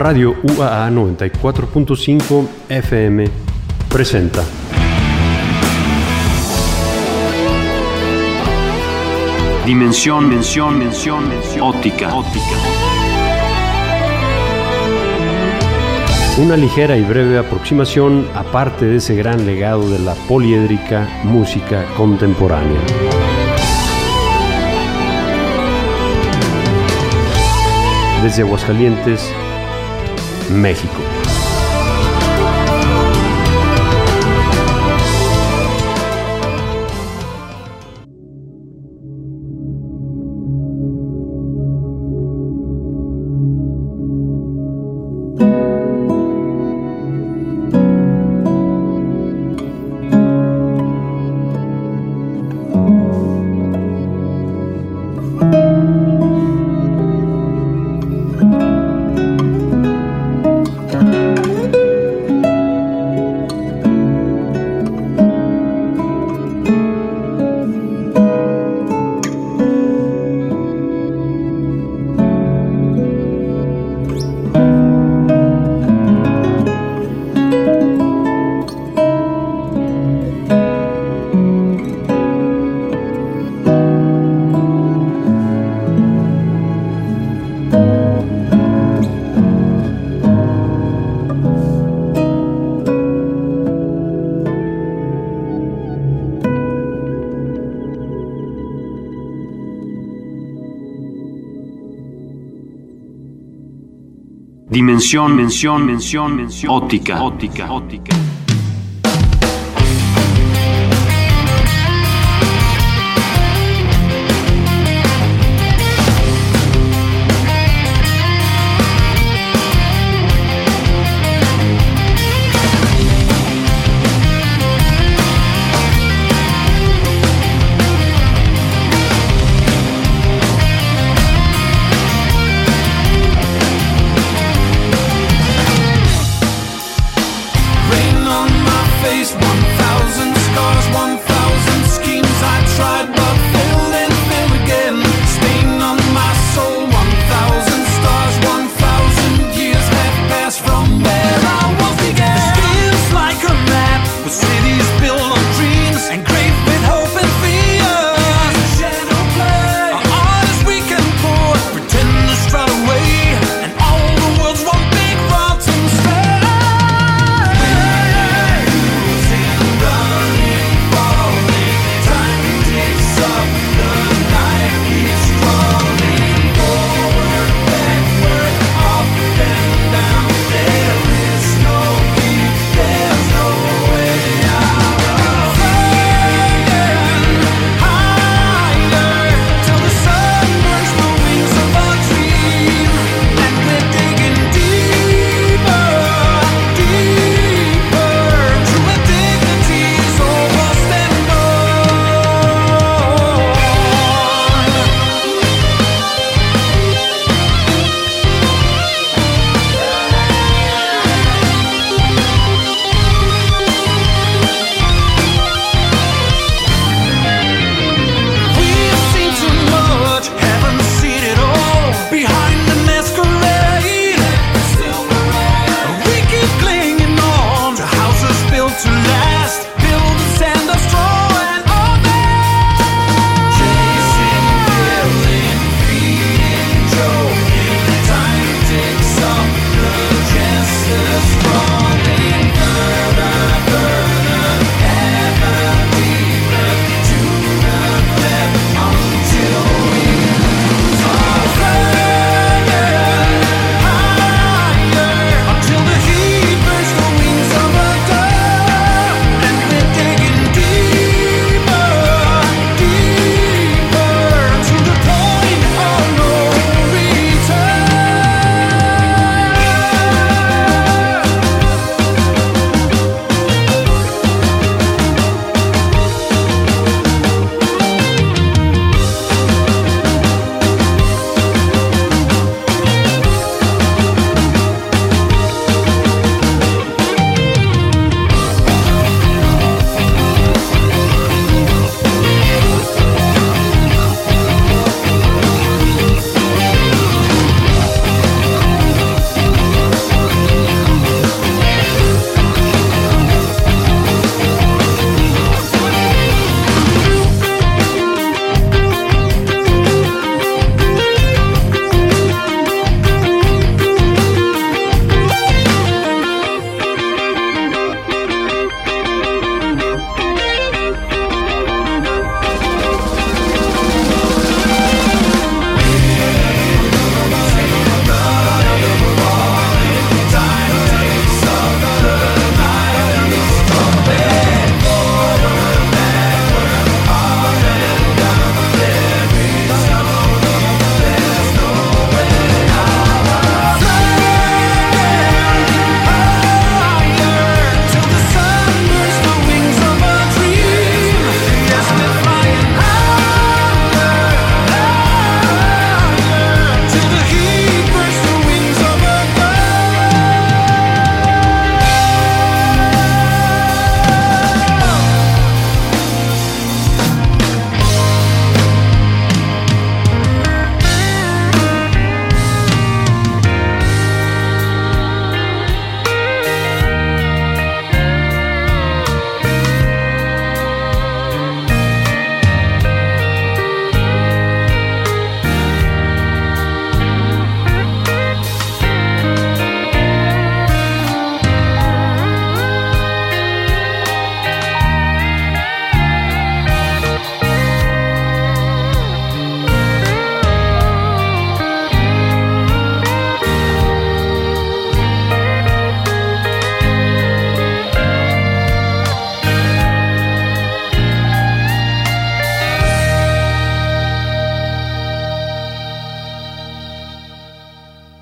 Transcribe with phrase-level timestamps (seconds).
[0.00, 3.26] Radio UAA 94.5 FM
[3.86, 4.42] presenta.
[9.66, 12.56] Dimensión, mención, mención, mención, óptica, óptica.
[16.38, 22.80] Una ligera y breve aproximación aparte de ese gran legado de la poliédrica música contemporánea.
[28.22, 29.30] Desde Aguascalientes,
[30.50, 31.19] México.
[105.00, 108.29] Dimensión, mención, mención, mención, óptica, óptica, óptica.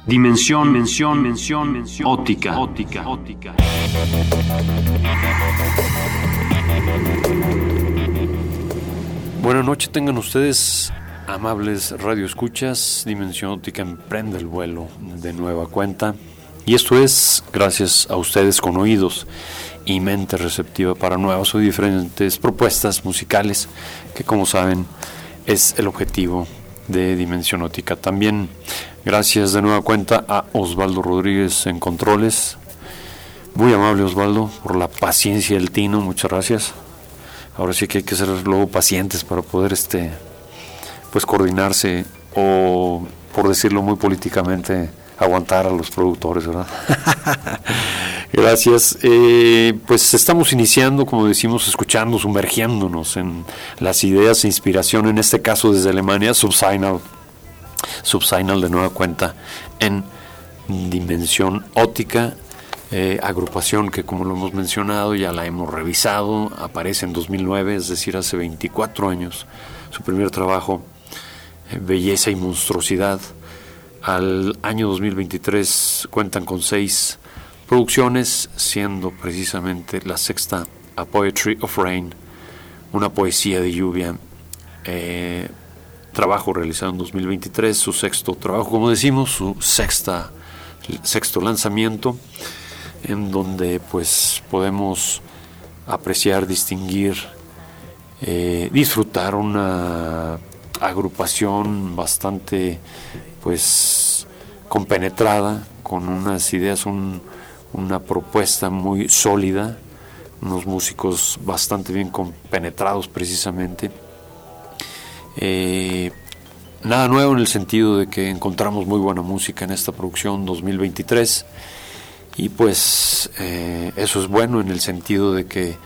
[0.08, 3.55] Dimensión, mención, mención, mención, óptica, óptica, óptica.
[9.43, 10.90] Buenas noches tengan ustedes,
[11.26, 13.02] amables radioescuchas.
[13.05, 16.14] Dimensión óptica emprende el vuelo de nueva cuenta.
[16.64, 19.26] Y esto es gracias a ustedes con oídos
[19.84, 23.69] y mente receptiva para nuevas o diferentes propuestas musicales,
[24.14, 24.87] que como saben
[25.44, 26.46] es el objetivo
[26.87, 27.94] de Dimensión Óptica.
[27.94, 28.49] También
[29.08, 32.58] gracias de nueva cuenta a Osvaldo Rodríguez en Controles.
[33.55, 36.75] Muy amable Osvaldo por la paciencia del tino, muchas gracias.
[37.56, 40.10] Ahora sí que hay que ser luego pacientes para poder este
[41.10, 42.05] pues coordinarse
[42.37, 46.66] o por decirlo muy políticamente aguantar a los productores, ¿verdad?
[48.34, 48.99] Gracias.
[49.00, 53.46] Eh, pues estamos iniciando, como decimos, escuchando, sumergiéndonos en
[53.81, 57.00] las ideas e inspiración, en este caso desde Alemania, Subsignal,
[58.02, 59.34] Subsignal de nueva cuenta,
[59.78, 60.04] en
[60.69, 62.34] dimensión óptica,
[62.90, 67.88] eh, agrupación que como lo hemos mencionado, ya la hemos revisado, aparece en 2009, es
[67.88, 69.46] decir, hace 24 años,
[69.90, 70.82] su primer trabajo,
[71.70, 73.20] eh, Belleza y Monstruosidad,
[74.02, 77.19] al año 2023 cuentan con seis
[77.69, 80.66] producciones, siendo precisamente la sexta
[80.96, 82.14] A Poetry of Rain,
[82.92, 84.16] una poesía de lluvia.
[84.84, 85.48] Eh,
[86.12, 90.30] trabajo realizado en 2023, su sexto trabajo, como decimos, su sexta,
[91.02, 92.16] sexto lanzamiento,
[93.04, 95.23] en donde pues podemos
[95.87, 97.16] apreciar, distinguir,
[98.21, 100.38] eh, disfrutar una
[100.80, 102.78] agrupación bastante
[103.42, 104.26] pues
[104.68, 106.85] compenetrada, con unas ideas,
[107.73, 109.78] una propuesta muy sólida,
[110.42, 113.90] unos músicos bastante bien compenetrados precisamente.
[115.40, 116.11] Eh,
[116.83, 121.47] nada nuevo en el sentido de que encontramos muy buena música en esta producción 2023
[122.38, 125.76] y pues eh, eso es bueno en el sentido de que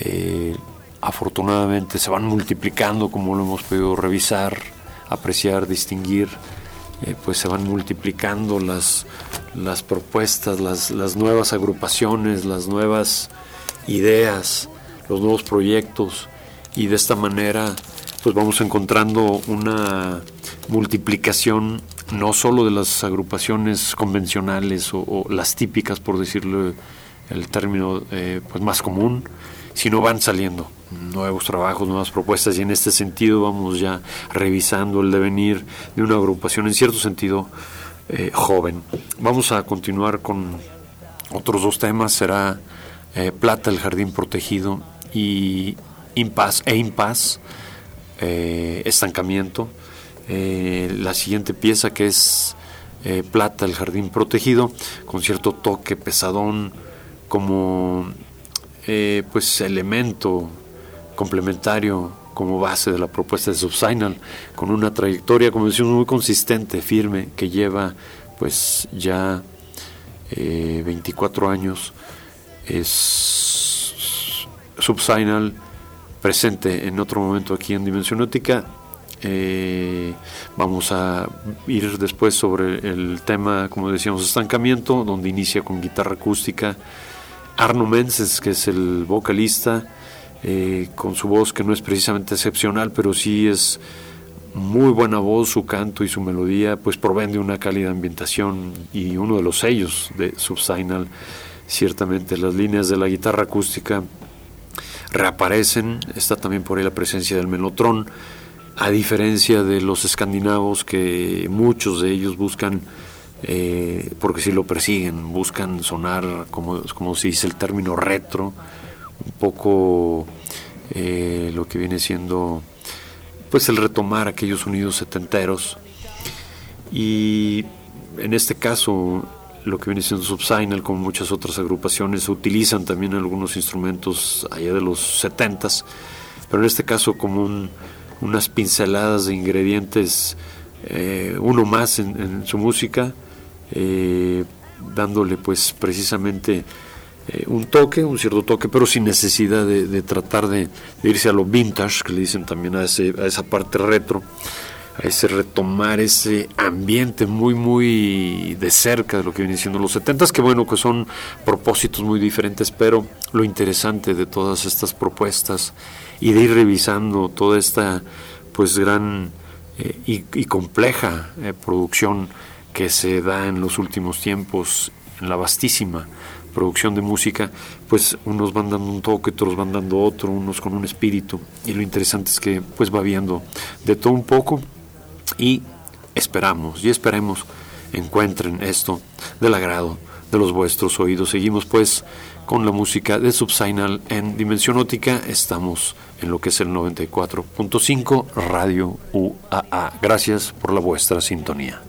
[0.00, 0.56] eh,
[1.00, 4.58] afortunadamente se van multiplicando como lo hemos podido revisar,
[5.08, 6.28] apreciar, distinguir
[7.24, 9.06] pues se van multiplicando las,
[9.56, 13.28] las propuestas, las, las, nuevas agrupaciones, las nuevas
[13.88, 14.68] ideas,
[15.08, 16.28] los nuevos proyectos
[16.76, 17.74] y de esta manera
[18.22, 20.20] pues vamos encontrando una
[20.68, 26.74] multiplicación no solo de las agrupaciones convencionales o, las típicas por decirlo
[27.30, 29.24] el término eh, pues más común,
[29.74, 34.02] sino van saliendo nuevos trabajos, nuevas propuestas y en este sentido vamos ya
[34.32, 35.64] revisando el devenir
[35.96, 37.48] de una agrupación en cierto sentido
[38.08, 38.82] eh, joven.
[39.18, 40.58] Vamos a continuar con
[41.30, 42.60] otros dos temas, será
[43.14, 44.80] eh, Plata, el Jardín Protegido
[45.14, 45.76] y
[46.14, 47.40] Impas e Impas,
[48.22, 49.68] eh, Estancamiento.
[50.28, 52.56] la siguiente pieza que es
[53.30, 54.72] Plata, el Jardín Protegido,
[55.04, 56.72] con cierto toque pesadón
[57.28, 58.06] como
[59.32, 60.48] pues elemento
[61.14, 64.16] complementario como base de la propuesta de Subsignal,
[64.56, 67.94] con una trayectoria, como decimos, muy consistente, firme, que lleva
[68.38, 69.42] pues ya
[70.34, 71.92] 24 eh, años.
[72.66, 74.46] Es
[74.78, 75.54] Subsignal
[76.22, 78.64] presente en otro momento aquí en Dimensión Óptica.
[79.20, 80.14] Eh,
[80.56, 81.28] vamos a
[81.66, 86.76] ir después sobre el tema, como decíamos, estancamiento, donde inicia con guitarra acústica.
[87.56, 89.86] Arno Menses, que es el vocalista,
[90.42, 93.78] eh, con su voz que no es precisamente excepcional, pero sí es
[94.54, 99.16] muy buena voz, su canto y su melodía, pues proveen de una cálida ambientación y
[99.16, 101.08] uno de los sellos de Subsignal,
[101.66, 104.02] ciertamente las líneas de la guitarra acústica
[105.12, 108.06] reaparecen, está también por ahí la presencia del melotrón,
[108.76, 112.80] a diferencia de los escandinavos que muchos de ellos buscan,
[113.42, 118.52] eh, porque si lo persiguen, buscan sonar como, como se dice el término retro,
[119.24, 120.26] un poco
[120.90, 122.62] eh, lo que viene siendo
[123.50, 125.76] pues el retomar aquellos sonidos setenteros.
[126.90, 127.66] Y
[128.16, 129.24] en este caso
[129.64, 134.80] lo que viene siendo Subsignal como muchas otras agrupaciones utilizan también algunos instrumentos allá de
[134.80, 135.84] los setentas
[136.50, 137.68] pero en este caso como
[138.20, 140.36] unas pinceladas de ingredientes
[140.84, 143.14] eh, uno más en, su música
[143.70, 144.44] eh,
[144.94, 146.64] dándole pues precisamente
[147.28, 150.68] eh, un toque, un cierto toque, pero sin necesidad de, tratar de,
[151.04, 154.22] irse a lo vintage, que le dicen también a, ese, a esa parte retro,
[154.98, 159.92] a ese retomar ese ambiente muy, muy de cerca de lo que vienen siendo los
[159.92, 161.06] 70 que bueno, que son
[161.44, 165.72] propósitos muy diferentes, pero lo interesante de todas estas propuestas
[166.20, 168.02] y de ir revisando toda esta
[168.52, 169.30] pues gran
[169.78, 172.28] eh, y, compleja eh, producción
[172.72, 176.06] que se da en los últimos tiempos en la vastísima
[176.52, 177.50] producción de música,
[177.88, 181.72] pues unos van dando un toque, otros van dando otro, unos con un espíritu, y
[181.72, 183.42] lo interesante es que pues va viendo
[183.84, 184.60] de todo un poco
[185.38, 185.62] y
[186.14, 187.44] esperamos y esperemos
[187.92, 189.00] encuentren esto
[189.40, 189.98] del agrado
[190.30, 191.30] de los vuestros oídos.
[191.30, 192.04] Seguimos pues
[192.46, 195.20] con la música de Subsignal en Dimensión Ótica.
[195.28, 199.92] Estamos en lo que es el 94.5 Radio UAA.
[200.00, 201.80] Gracias por la vuestra sintonía.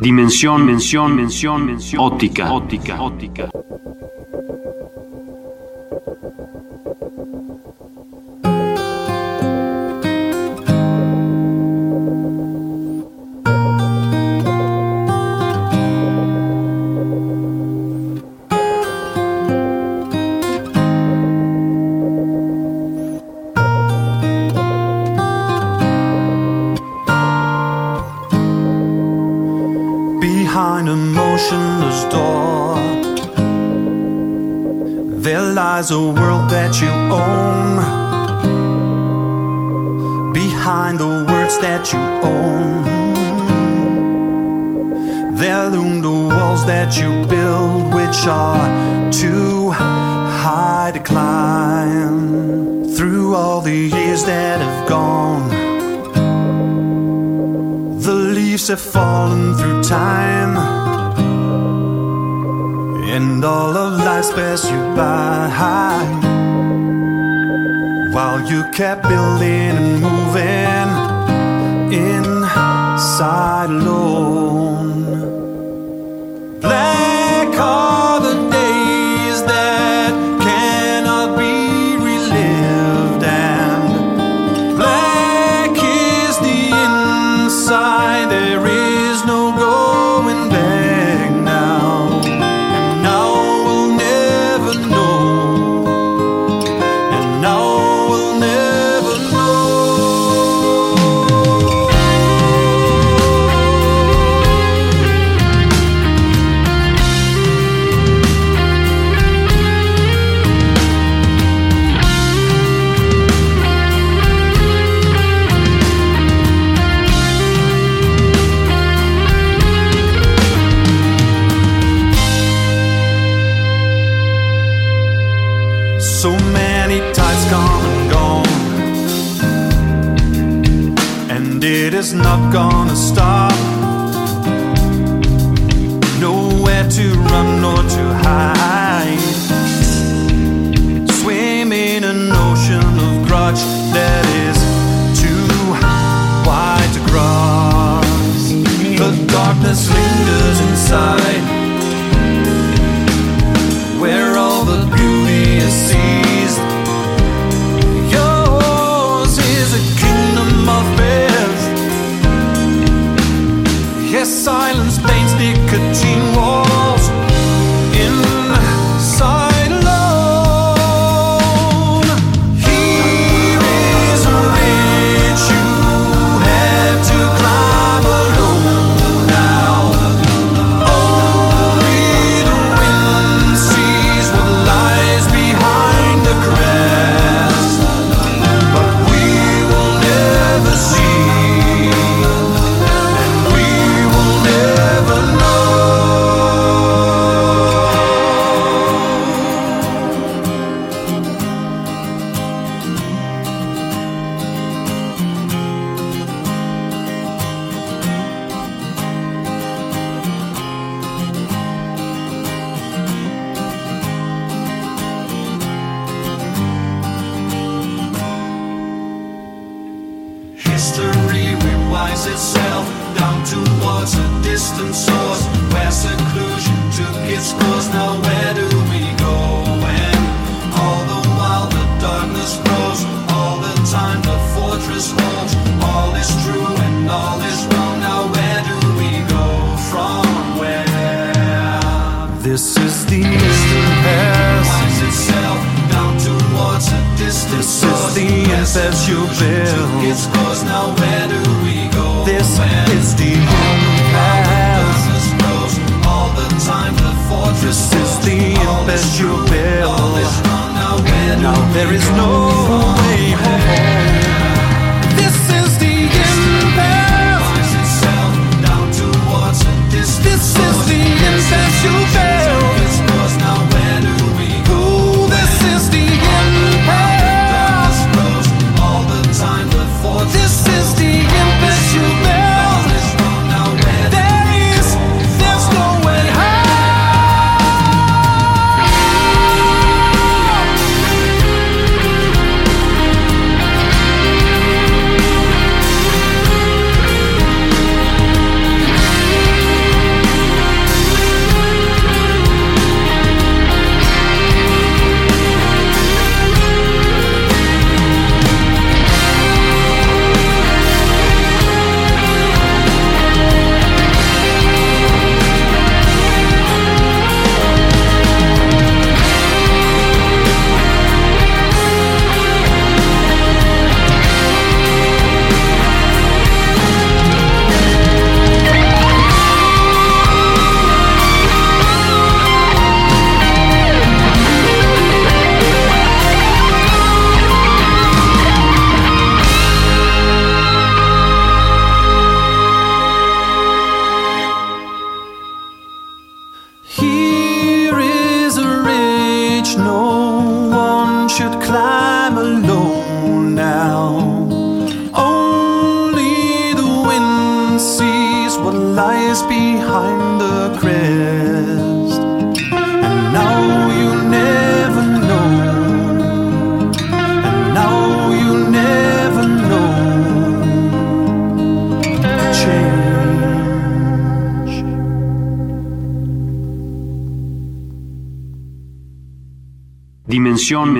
[0.00, 3.50] Dimensión, mención, mención, mención, óptica, óptica, óptica.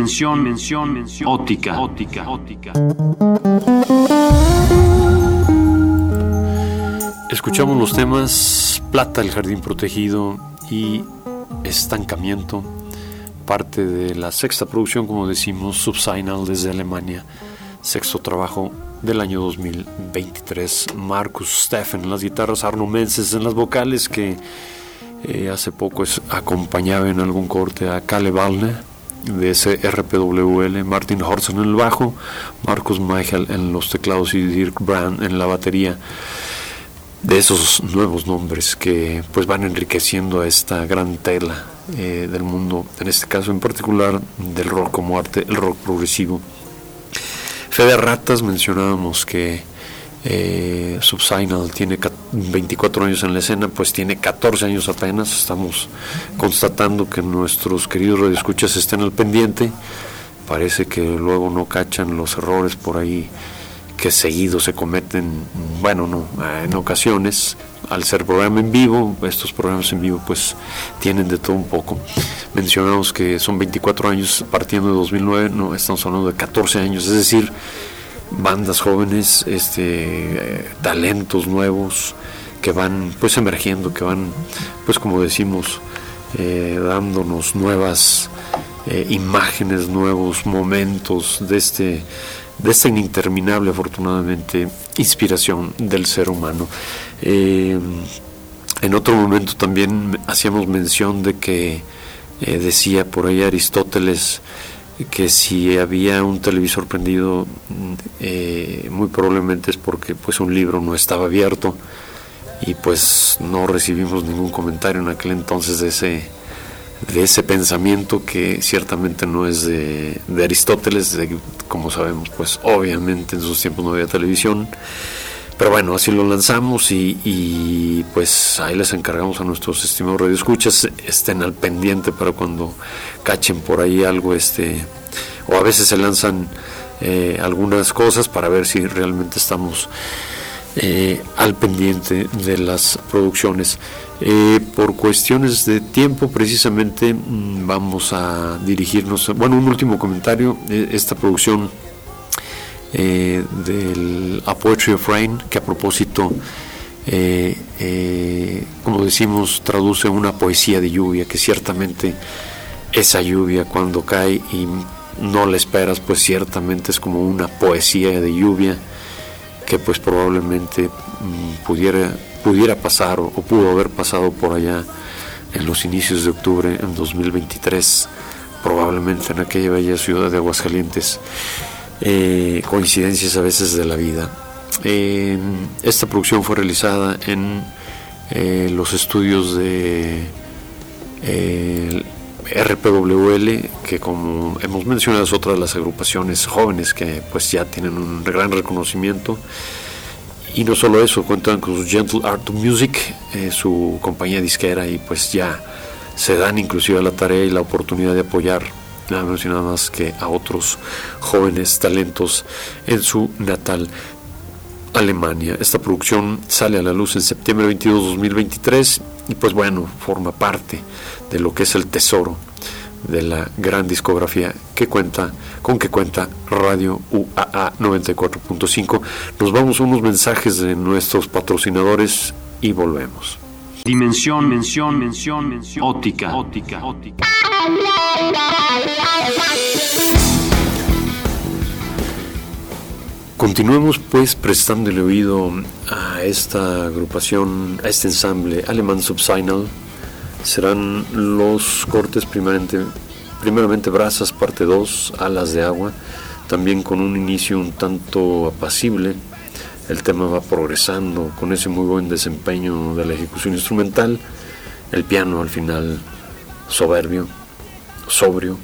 [0.00, 1.28] Dimensión, mención, mención.
[1.30, 2.72] Óptica, óptica, óptica.
[7.30, 10.38] Escuchamos los temas Plata, el jardín protegido
[10.70, 11.04] y
[11.64, 12.64] Estancamiento,
[13.44, 17.26] parte de la sexta producción, como decimos, Subsignal desde Alemania,
[17.82, 20.94] sexto trabajo del año 2023.
[20.96, 24.38] Marcus Steffen en las guitarras, Arno Menses en las vocales, que
[25.24, 28.89] eh, hace poco es, acompañaba en algún corte a Wallner
[29.24, 32.14] de ese RPWL, Martin Horsen en el bajo,
[32.66, 35.98] Marcus Michael en los teclados y Dirk Brand en la batería
[37.22, 41.64] de esos nuevos nombres que pues van enriqueciendo a esta gran tela
[41.96, 46.40] eh, del mundo, en este caso en particular del rock como arte, el rock progresivo.
[47.68, 49.62] Fede Ratas mencionábamos que
[50.24, 51.98] eh, Subsignal tiene
[52.32, 55.32] 24 años en la escena, pues tiene 14 años apenas.
[55.32, 55.88] Estamos
[56.36, 59.70] constatando que nuestros queridos radioescuchas estén al pendiente.
[60.46, 63.28] Parece que luego no cachan los errores por ahí
[63.96, 65.44] que seguido se cometen,
[65.82, 66.26] bueno, no,
[66.64, 67.58] en ocasiones,
[67.90, 70.56] al ser programa en vivo, estos programas en vivo pues
[71.00, 71.98] tienen de todo un poco.
[72.54, 77.12] Mencionamos que son 24 años partiendo de 2009, no, estamos hablando de 14 años, es
[77.12, 77.52] decir,
[78.30, 82.14] bandas jóvenes, este, eh, talentos nuevos
[82.62, 84.32] que van pues emergiendo, que van
[84.86, 85.80] pues como decimos,
[86.38, 88.30] eh, dándonos nuevas
[88.86, 92.02] eh, imágenes, nuevos momentos de este
[92.58, 96.68] de esta interminable, afortunadamente, inspiración del ser humano.
[97.22, 101.82] En otro momento también hacíamos mención de que
[102.38, 104.42] decía por ahí Aristóteles
[105.04, 107.46] que si había un televisor prendido,
[108.20, 111.76] eh, muy probablemente es porque pues un libro no estaba abierto
[112.62, 116.40] y pues no recibimos ningún comentario en aquel entonces de ese
[117.12, 121.18] de ese pensamiento que ciertamente no es de, Aristóteles,
[121.66, 124.68] como sabemos, pues obviamente en sus tiempos no había televisión,
[125.60, 131.42] pero bueno, así lo lanzamos y, pues ahí les encargamos a nuestros estimados radioescuchas, estén
[131.42, 132.72] al pendiente para cuando
[133.22, 134.82] cachen por ahí algo, este,
[135.48, 136.48] o a veces se lanzan
[137.02, 139.90] eh, algunas cosas para ver si realmente estamos
[140.76, 143.78] eh, al pendiente de las producciones.
[144.22, 149.28] Eh, por cuestiones de tiempo, precisamente mm, vamos a dirigirnos.
[149.36, 151.68] Bueno, un último comentario: eh, esta producción
[152.92, 156.32] del A Poetry of Rain, que a propósito,
[158.84, 162.14] como decimos, traduce una poesía de lluvia, que ciertamente
[162.92, 164.66] esa lluvia cuando cae y
[165.20, 168.76] no la esperas, pues ciertamente es como una poesía de lluvia
[169.66, 174.84] que pues probablemente mm, pudiera, pudiera pasar o, pudo haber pasado por allá
[175.52, 178.08] en los inicios de octubre en 2023,
[178.62, 181.20] probablemente en aquella bella ciudad de Aguascalientes.
[182.02, 184.30] Eh, coincidencias a veces de la vida.
[185.82, 187.62] esta producción fue realizada en
[188.30, 190.24] eh, los estudios de
[191.22, 192.02] eh,
[192.54, 197.96] RPWL, que como hemos mencionado es otra de las agrupaciones jóvenes que pues ya tienen
[197.96, 199.36] un gran reconocimiento.
[200.54, 202.96] Y no solo eso, cuentan con su Gentle Art Music,
[203.34, 205.60] eh, su compañía disquera, y pues ya
[206.16, 208.62] se dan inclusive la tarea y la oportunidad de apoyar
[209.10, 210.78] nada menos y nada más que a otros
[211.20, 212.44] jóvenes talentos
[212.86, 213.88] en su natal
[214.94, 215.56] Alemania.
[215.60, 220.80] Esta producción sale a la luz en septiembre 22 2023 y pues bueno, forma parte
[221.30, 222.36] de lo que es el tesoro
[223.06, 229.00] de la gran discografía que cuenta con que cuenta Radio UAA 94.5.
[229.38, 233.38] Nos vamos a unos mensajes de nuestros patrocinadores y volvemos.
[233.84, 237.26] Dimensión, mención, mención, mención, óptica, óptica, óptica.
[243.40, 245.50] Continuemos pues prestándole oído
[245.88, 249.66] a esta agrupación, a este ensamble alemán Subsignal.
[250.42, 252.84] Serán los cortes primeramente,
[253.40, 255.90] primeramente Brasas parte 2, Alas de Agua,
[256.48, 259.14] también con un inicio un tanto apacible.
[259.88, 264.20] El tema va progresando con ese muy buen desempeño de la ejecución instrumental,
[264.92, 265.98] el piano al final
[266.68, 267.26] soberbio,
[268.06, 268.58] sobrio,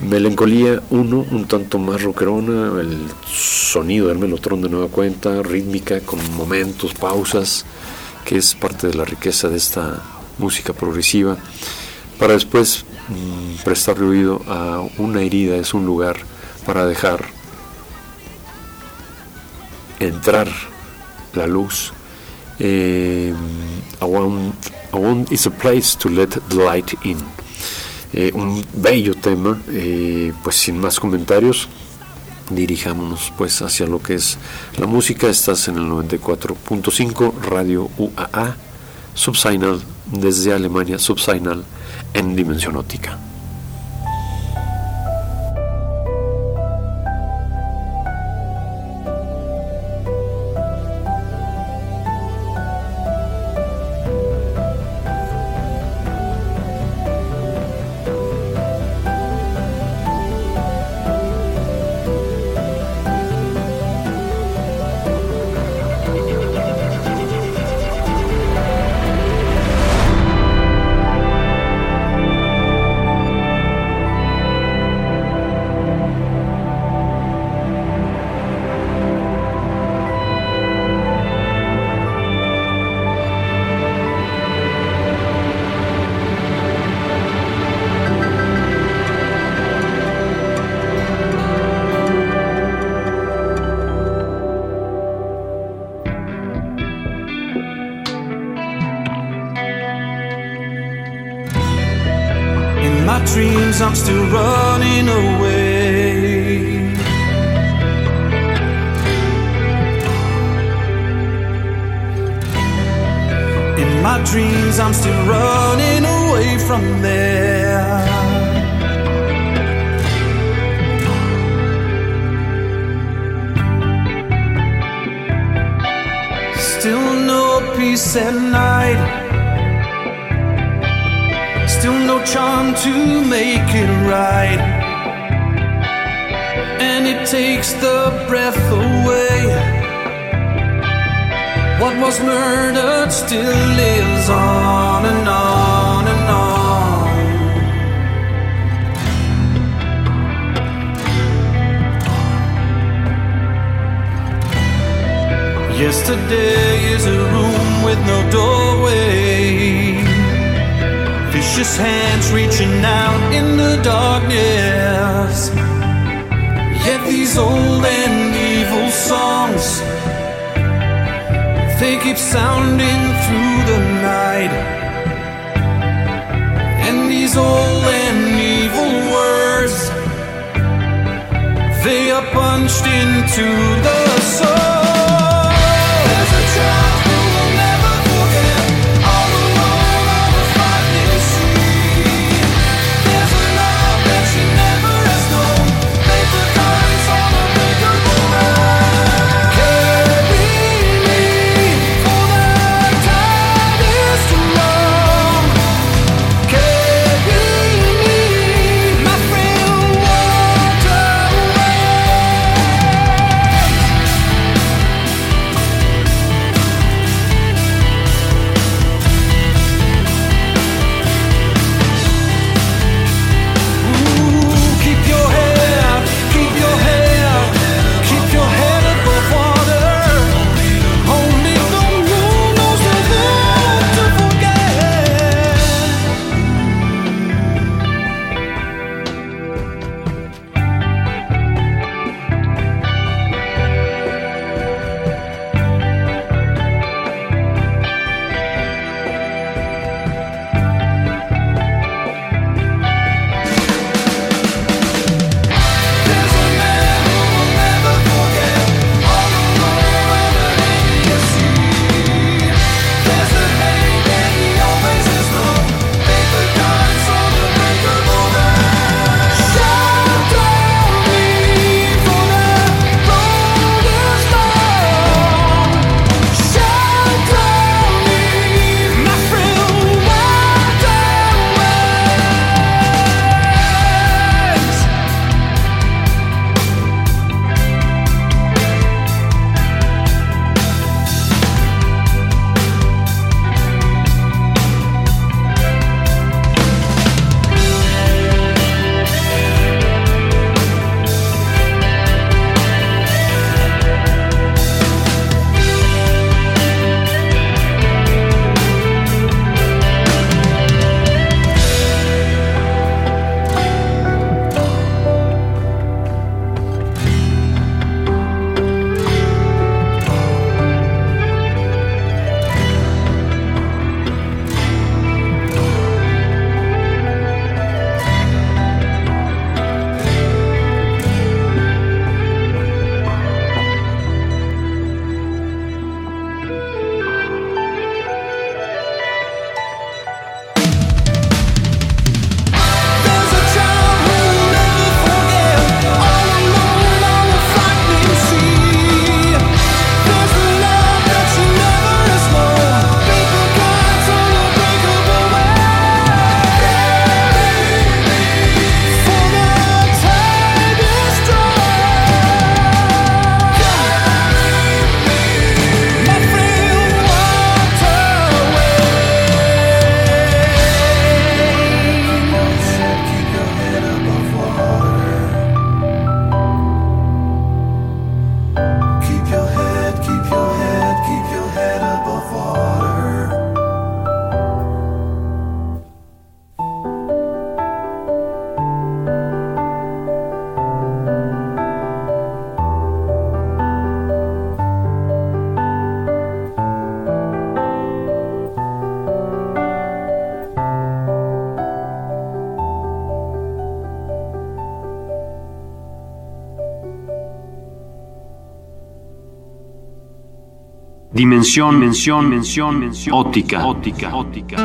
[0.00, 6.20] Melancolía 1, un tanto más rockerona, el sonido del melotrón de nueva cuenta, rítmica, con
[6.36, 7.64] momentos, pausas,
[8.24, 10.00] que es parte de la riqueza de esta
[10.38, 11.36] música progresiva,
[12.16, 16.16] para después mm, prestarle oído a una herida, es un lugar
[16.64, 17.24] para dejar
[19.98, 20.48] entrar
[21.34, 21.92] la luz.
[22.60, 23.34] Eh,
[24.00, 24.52] a, one,
[24.92, 27.18] a one is a place to let the light in.
[28.12, 31.68] Eh, un bello tema, eh, pues sin más comentarios,
[32.50, 34.38] dirijámonos pues hacia lo que es
[34.78, 35.28] la música.
[35.28, 38.56] Estás en el 94.5 Radio UAA,
[39.14, 41.64] Subsignal, desde Alemania, Subsignal
[42.14, 43.18] en dimensión óptica.
[161.58, 165.50] Vicious hands reaching out in the darkness.
[166.86, 169.80] Yet these old and evil songs,
[171.80, 174.54] they keep sounding through the night.
[176.86, 178.22] And these old and
[178.62, 179.88] evil words,
[181.82, 183.46] they are punched into
[183.82, 184.77] the soul.
[411.38, 414.56] Dimensión, mención, mención, mención, óptica, óptica, óptica.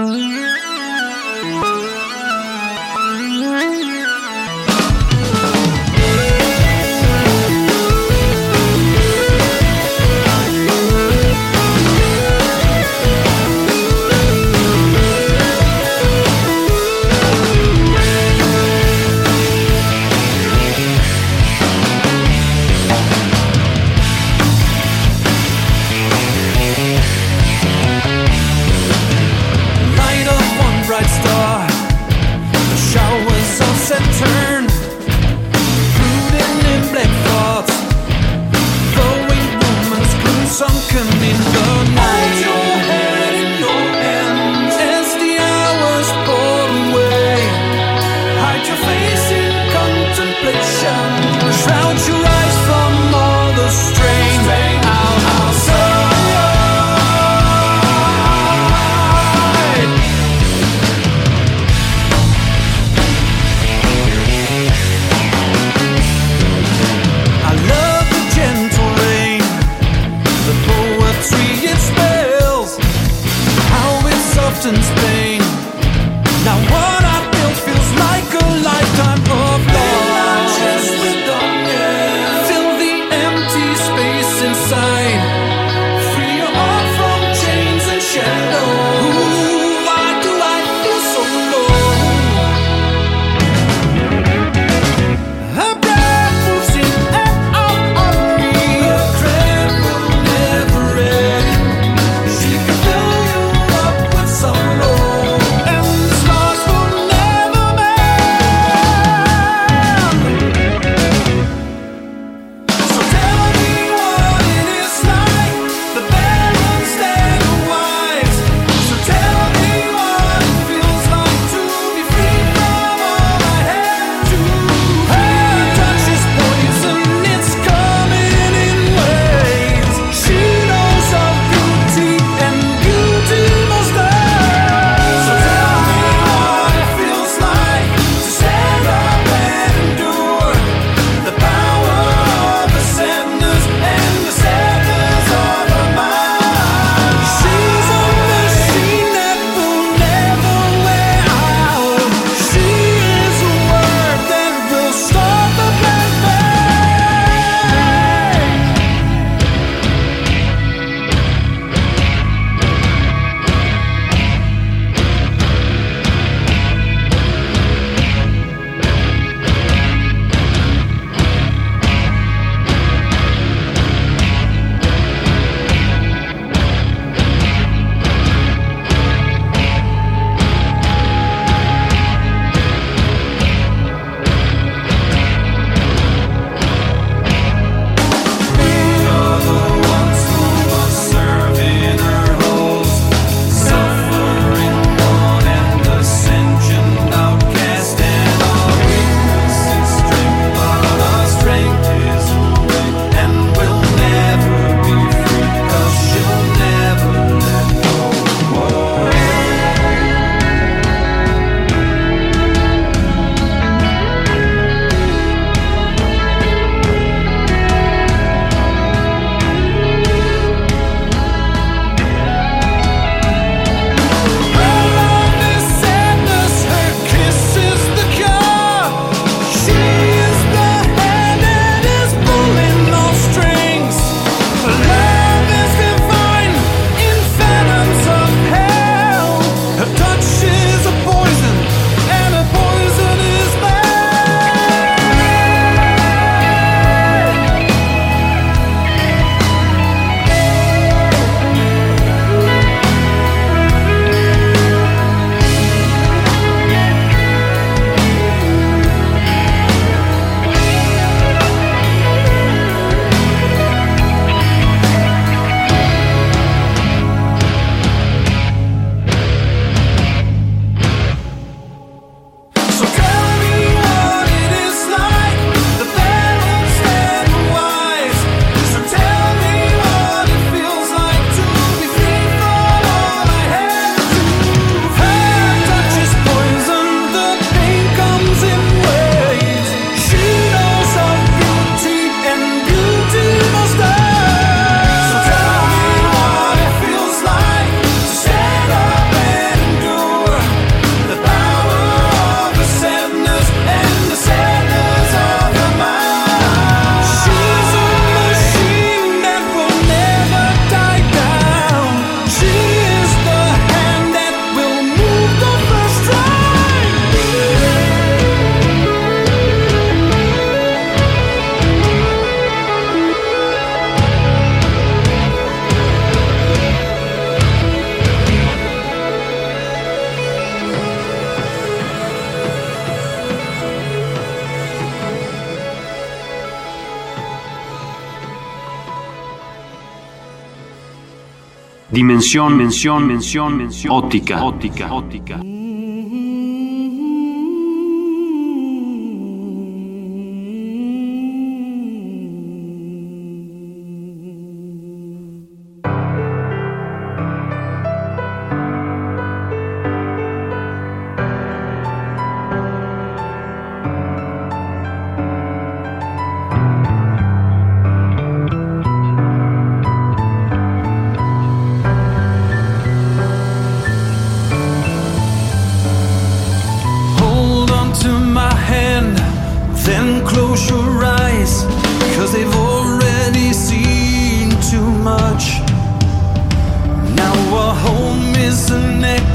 [342.04, 345.53] dimensión, mención, mención, mención, óptica, óptica, óptica.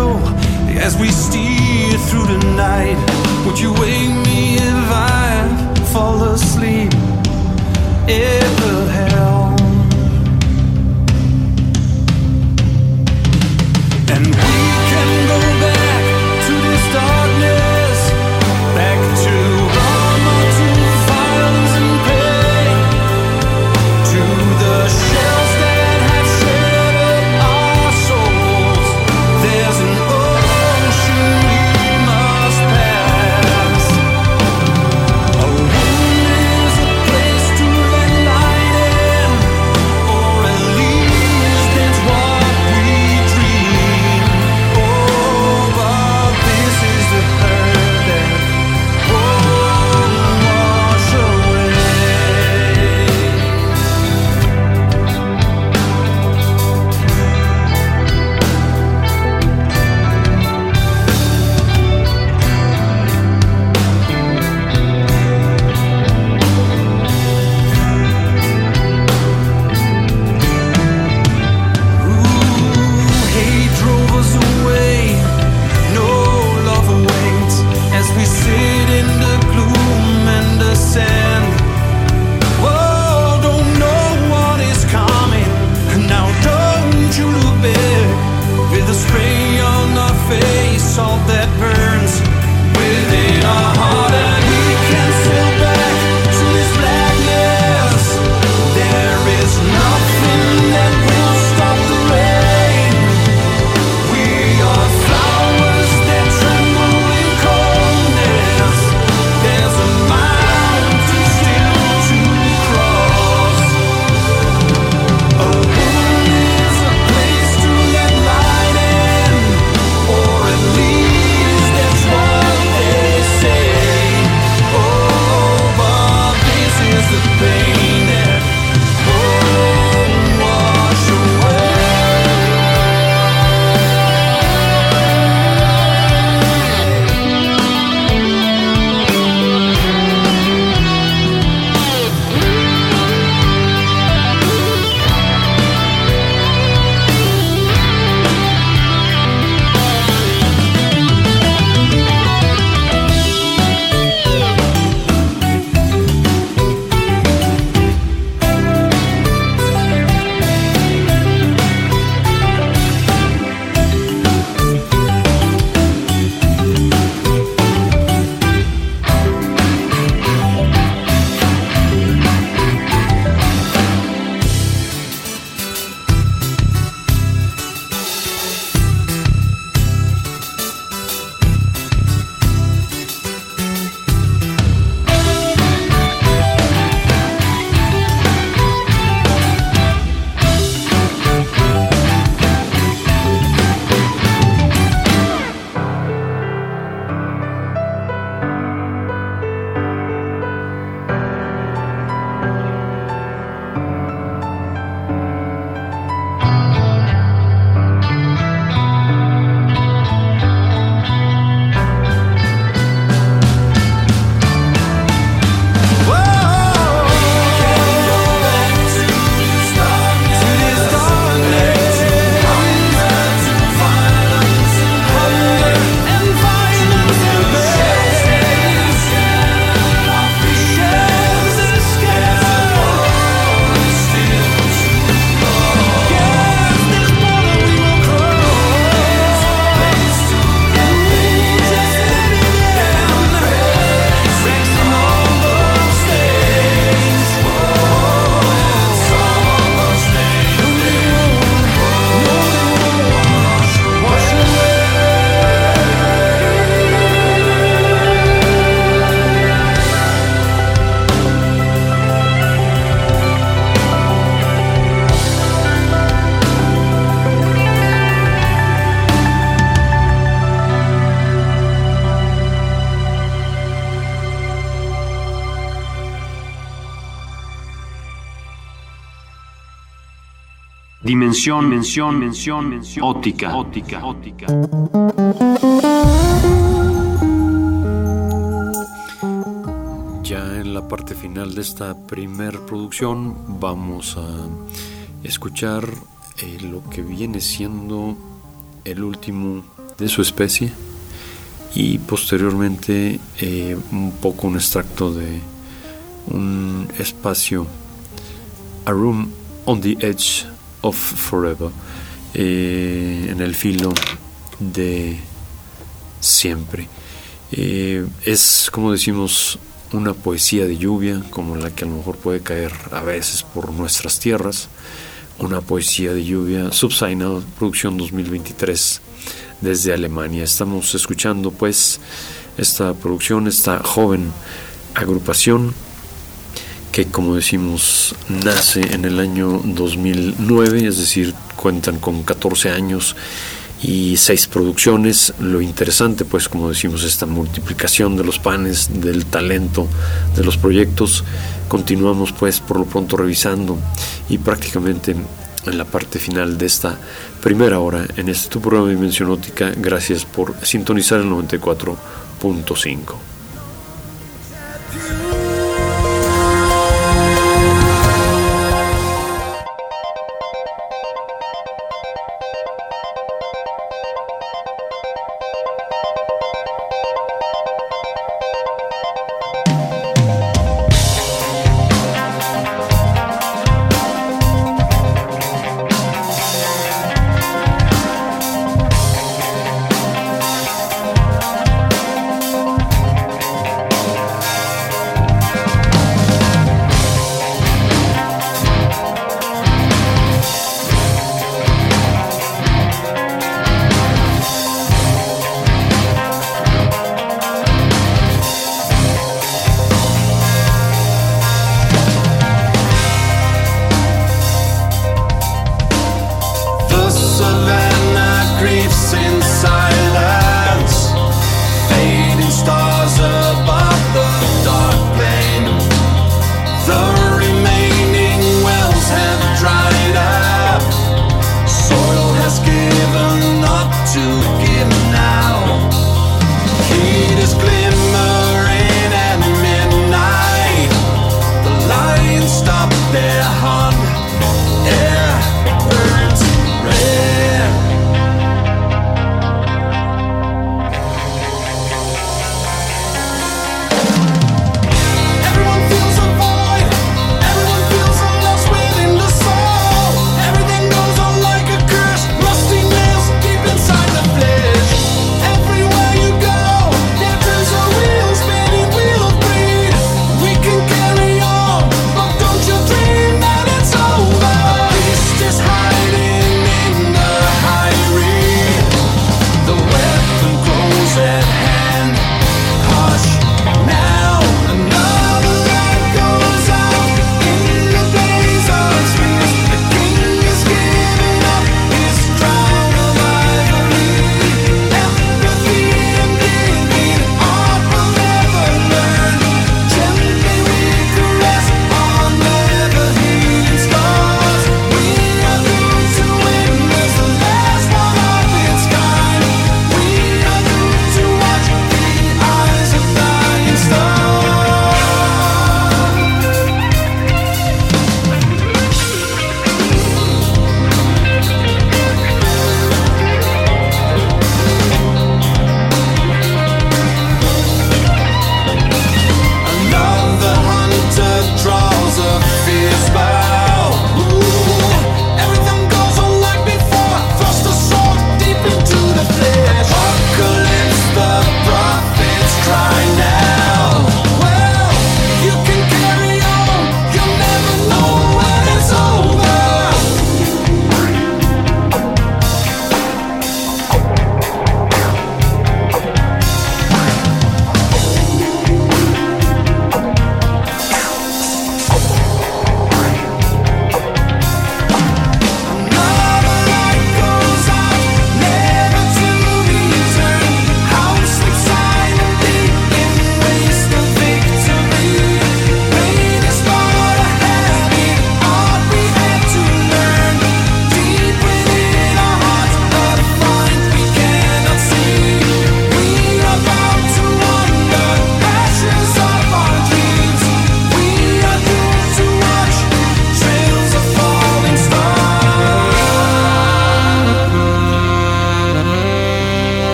[0.00, 0.18] echo
[0.78, 2.96] as we steer through the night.
[3.46, 6.92] Would you wake me if I fall asleep?
[8.08, 8.99] Ever
[281.30, 283.04] Dimensión, mención, mención, mención.
[283.06, 284.46] Óptica, óptica, óptica.
[290.24, 294.26] Ya en la parte final de esta primer producción vamos a
[295.22, 295.88] escuchar
[296.38, 298.16] eh, lo que viene siendo
[298.84, 299.62] el último
[299.98, 300.72] de su especie
[301.76, 305.38] y posteriormente eh, un poco un extracto de
[306.26, 307.68] un espacio
[308.84, 309.30] A Room
[309.64, 310.49] on the Edge
[310.82, 311.70] of Forever
[312.34, 313.92] eh, en el filo
[314.58, 315.18] de
[316.20, 316.88] siempre
[317.52, 319.58] eh, es como decimos
[319.92, 323.72] una poesía de lluvia como la que a lo mejor puede caer a veces por
[323.72, 324.68] nuestras tierras
[325.38, 329.00] una poesía de lluvia Subsignal producción 2023
[329.60, 330.44] desde Alemania.
[330.44, 332.00] Estamos escuchando pues
[332.58, 334.32] esta producción, esta joven
[334.94, 335.74] agrupación
[336.92, 343.16] que como decimos nace en el año 2009, es decir, cuentan con 14 años
[343.82, 345.32] y seis producciones.
[345.40, 349.88] Lo interesante, pues, como decimos, esta multiplicación de los panes, del talento,
[350.36, 351.24] de los proyectos.
[351.68, 353.78] Continuamos, pues, por lo pronto revisando
[354.28, 355.14] y prácticamente
[355.66, 356.98] en la parte final de esta
[357.42, 358.90] primera hora en este tu programa
[359.28, 359.72] Óptica.
[359.76, 363.29] Gracias por sintonizar el 94.5.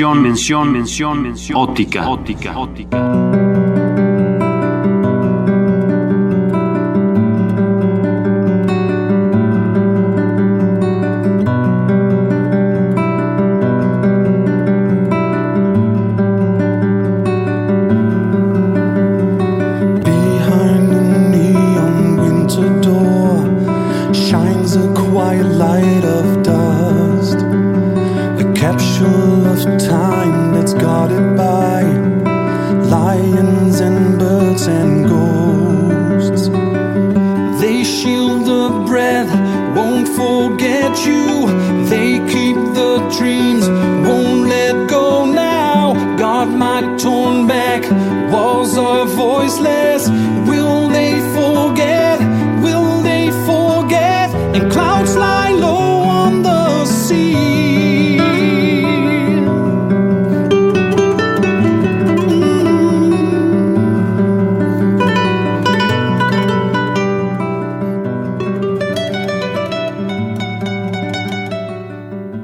[0.00, 2.08] dimensión, mención, mención, mención ótica.
[2.08, 2.58] ótica.
[2.58, 2.99] ótica.
[49.50, 50.08] voiceless.
[50.48, 52.18] Will they forget?
[52.62, 54.30] Will they forget?
[54.54, 58.18] And clouds lie low on the sea.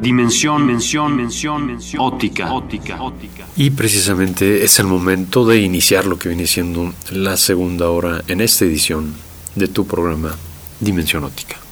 [0.01, 3.46] Dimensión, mención, mención, mención, óptica, óptica, óptica.
[3.59, 8.43] Y precisamente es el momento de iniciar lo que viene siendo la segunda hora en
[8.43, 9.15] esta edición
[9.55, 10.37] de tu programa
[10.79, 11.66] Dimensión Óptica.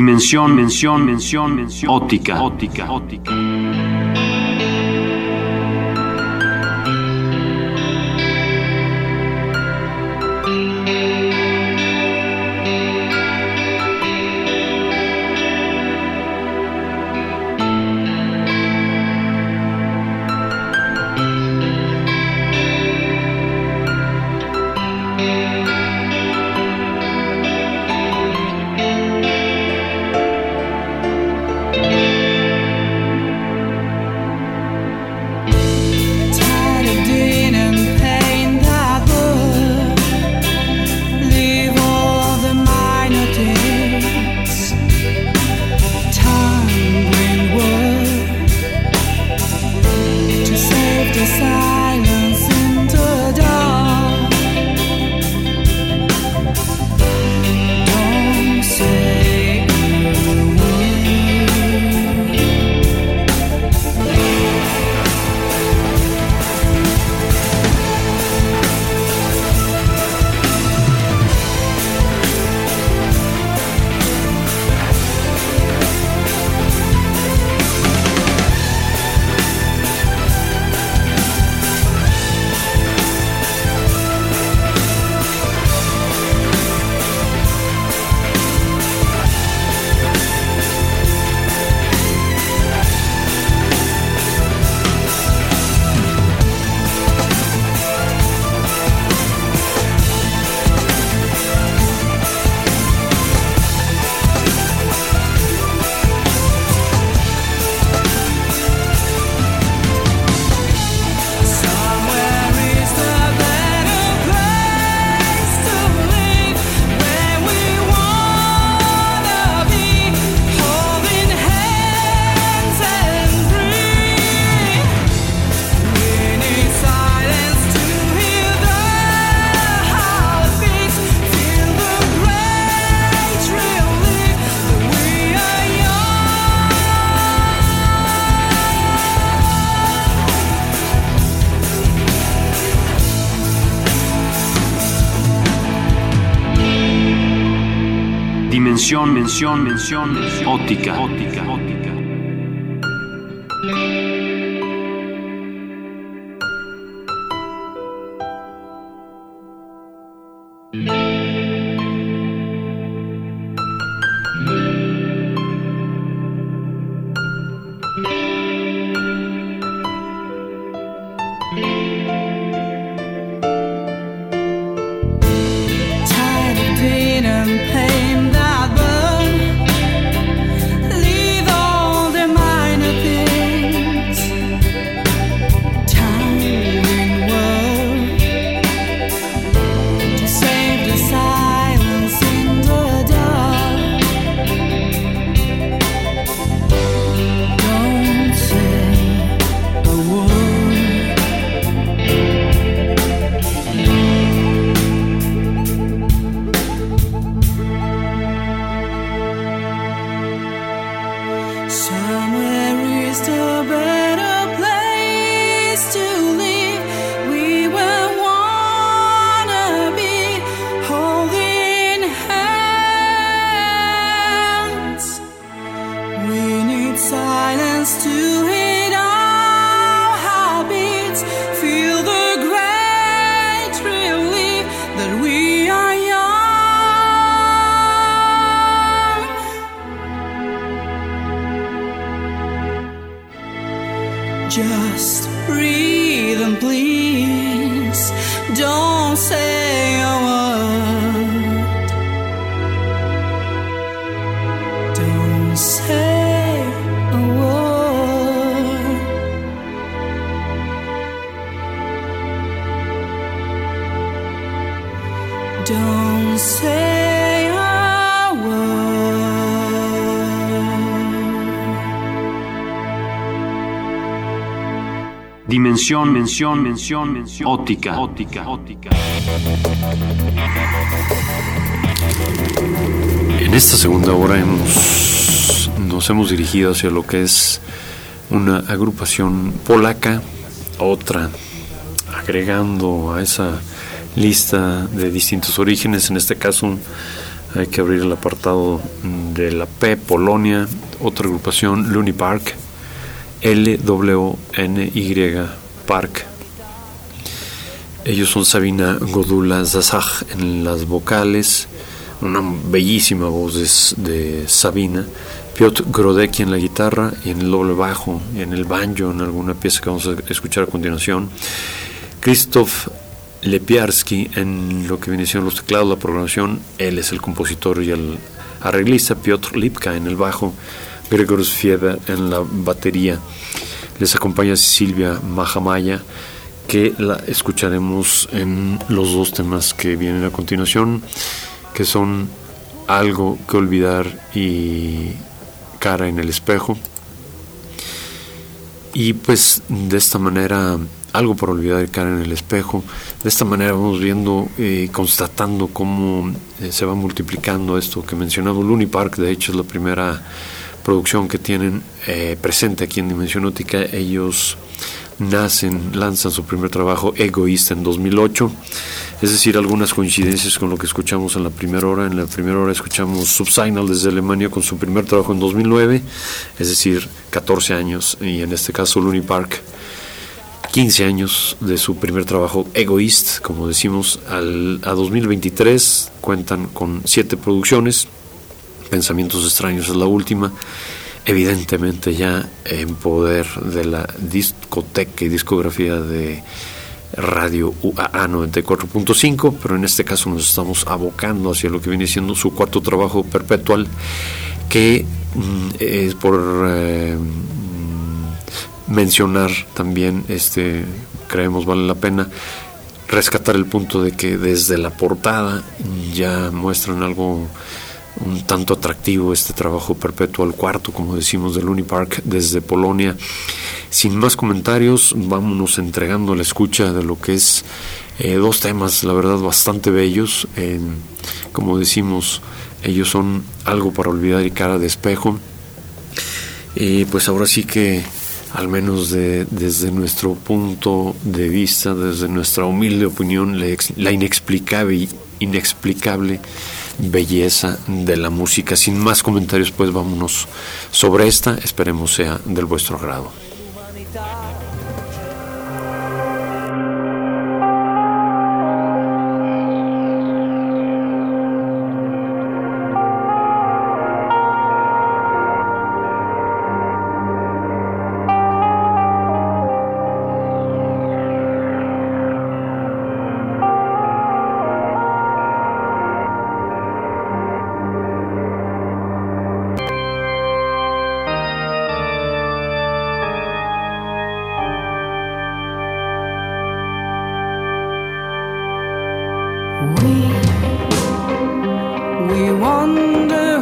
[0.00, 2.40] dimensión, mención, mención, óptica.
[2.42, 2.90] óptica.
[2.90, 3.29] óptica.
[148.90, 151.39] dimensión, mención, mención, óptica, óptica.
[275.80, 277.48] Dimensión, mención, mención, mención.
[277.48, 278.90] Óptica, óptica, óptica.
[283.40, 287.62] En esta segunda hora hemos, nos hemos dirigido hacia lo que es
[288.28, 290.20] una agrupación polaca,
[290.78, 291.30] otra
[292.14, 293.58] agregando a esa
[294.16, 296.10] lista de distintos orígenes.
[296.10, 296.76] En este caso
[297.54, 298.82] hay que abrir el apartado
[299.32, 300.68] de la P, Polonia,
[301.00, 302.54] otra agrupación, Looney Park,
[303.40, 305.14] L-W-N-Y
[308.04, 311.66] Ellos son Sabina Godula Zasaj en las vocales,
[312.20, 315.04] una bellísima voz de, de Sabina,
[315.56, 319.20] Piotr Grodecki en la guitarra y en el doble bajo y en el banjo en
[319.20, 321.28] alguna pieza que vamos a escuchar a continuación.
[322.20, 322.86] Krzysztof
[323.42, 327.90] Lepiarski en lo que viene siendo los teclados, la programación, él es el compositor y
[327.90, 328.16] el
[328.60, 330.54] arreglista, Piotr Lipka en el bajo,
[331.10, 333.18] Gregor Fieber en la batería.
[334.00, 336.00] Les acompaña Silvia Mahamaya,
[336.66, 341.02] que la escucharemos en los dos temas que vienen a continuación,
[341.74, 342.28] que son
[342.88, 345.12] Algo que olvidar y
[345.78, 346.78] Cara en el espejo.
[348.94, 350.78] Y pues de esta manera
[351.12, 352.82] algo por olvidar el cara en el espejo.
[353.22, 358.18] De esta manera vamos viendo, eh, constatando cómo eh, se va multiplicando esto que he
[358.18, 358.62] mencionado.
[358.62, 360.22] Looney Park, de hecho, es la primera
[360.90, 363.80] producción que tienen eh, presente aquí en Dimensión Óptica.
[363.80, 364.58] Ellos
[365.20, 368.50] nacen, lanzan su primer trabajo Egoísta en 2008.
[369.22, 372.06] Es decir, algunas coincidencias con lo que escuchamos en la primera hora.
[372.06, 376.02] En la primera hora escuchamos Subsignal desde Alemania con su primer trabajo en 2009,
[376.58, 378.18] es decir, 14 años.
[378.20, 379.62] Y en este caso, Looney Park
[380.72, 387.36] 15 años de su primer trabajo Egoist, como decimos, al, a 2023 cuentan con 7
[387.36, 388.08] producciones,
[388.90, 390.52] Pensamientos extraños es la última,
[391.24, 396.42] evidentemente ya en poder de la discoteca y discografía de
[397.12, 402.34] Radio UAA 94.5, pero en este caso nos estamos abocando hacia lo que viene siendo
[402.34, 403.86] su cuarto trabajo perpetual,
[404.68, 406.66] que mm, es por...
[406.68, 407.16] Eh,
[408.90, 410.84] mencionar también, este,
[411.28, 412.28] creemos vale la pena,
[413.08, 415.62] rescatar el punto de que desde la portada
[416.12, 417.46] ya muestran algo
[418.24, 423.16] un tanto atractivo este trabajo perpetuo al cuarto, como decimos, del Unipark desde Polonia.
[423.88, 427.64] Sin más comentarios, vámonos entregando la escucha de lo que es
[428.18, 430.46] eh, dos temas, la verdad, bastante bellos.
[431.52, 432.42] Como decimos,
[432.82, 435.38] ellos son algo para olvidar y cara de espejo.
[436.74, 438.02] Y pues ahora sí que
[438.54, 443.66] al menos de, desde nuestro punto de vista, desde nuestra humilde opinión, la,
[443.96, 445.08] la inexplicable,
[445.38, 446.40] inexplicable
[447.02, 448.76] belleza de la música.
[448.76, 450.46] Sin más comentarios, pues vámonos
[450.90, 453.30] sobre esta, esperemos sea del vuestro agrado.
[489.80, 490.14] We,
[492.28, 493.59] we wander.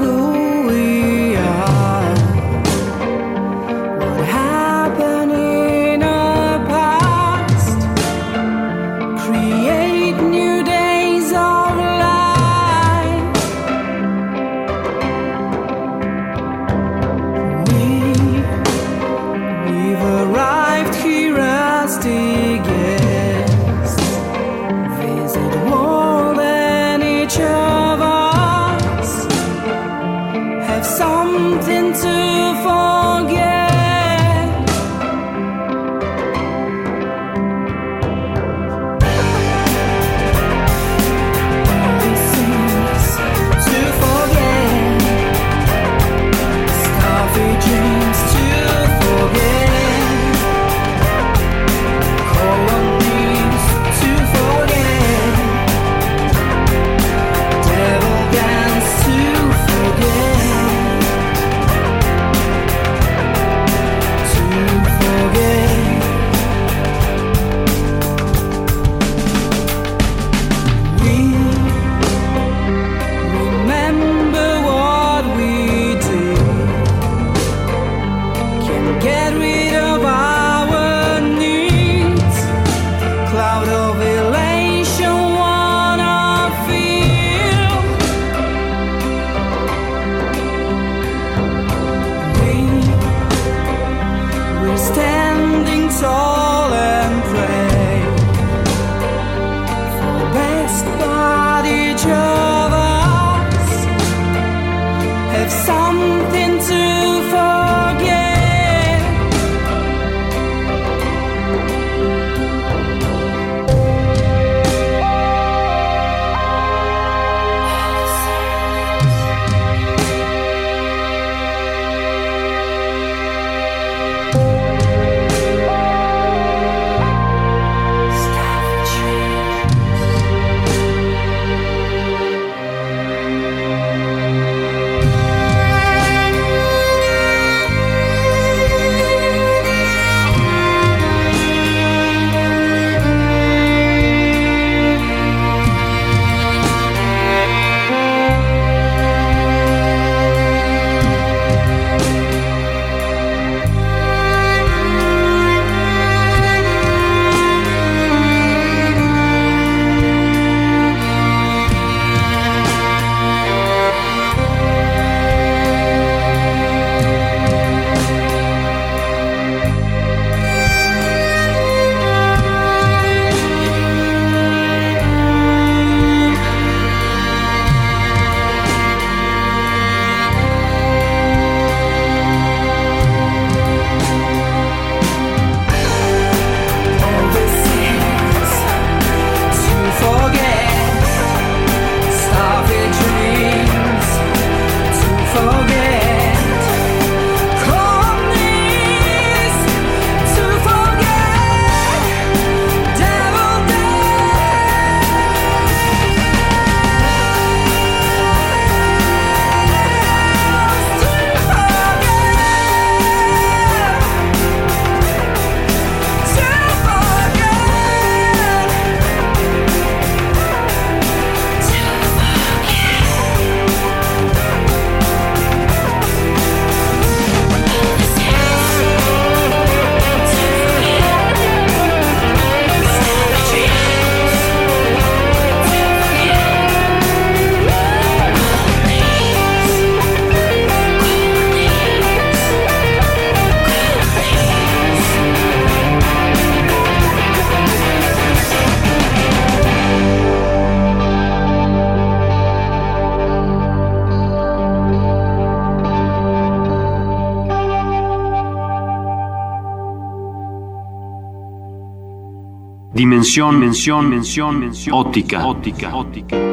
[262.99, 266.48] dimensión, mención, mención, mención, óptica, óptica, óptica.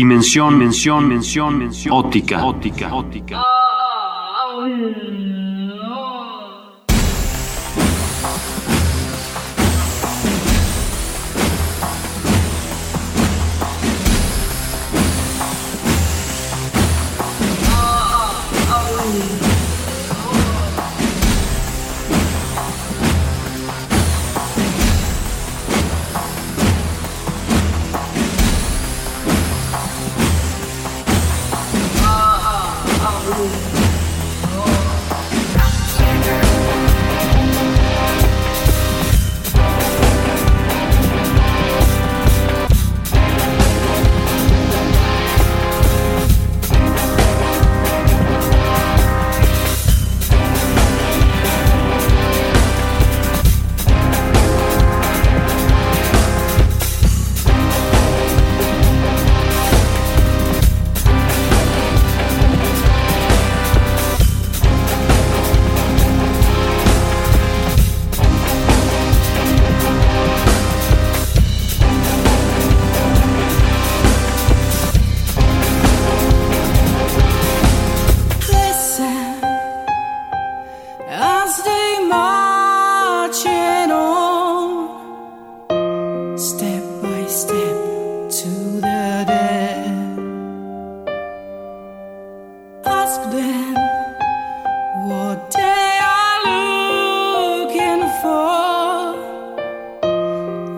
[0.00, 3.42] Dimensión, mención, mención, mención, óptica, óptica, óptica.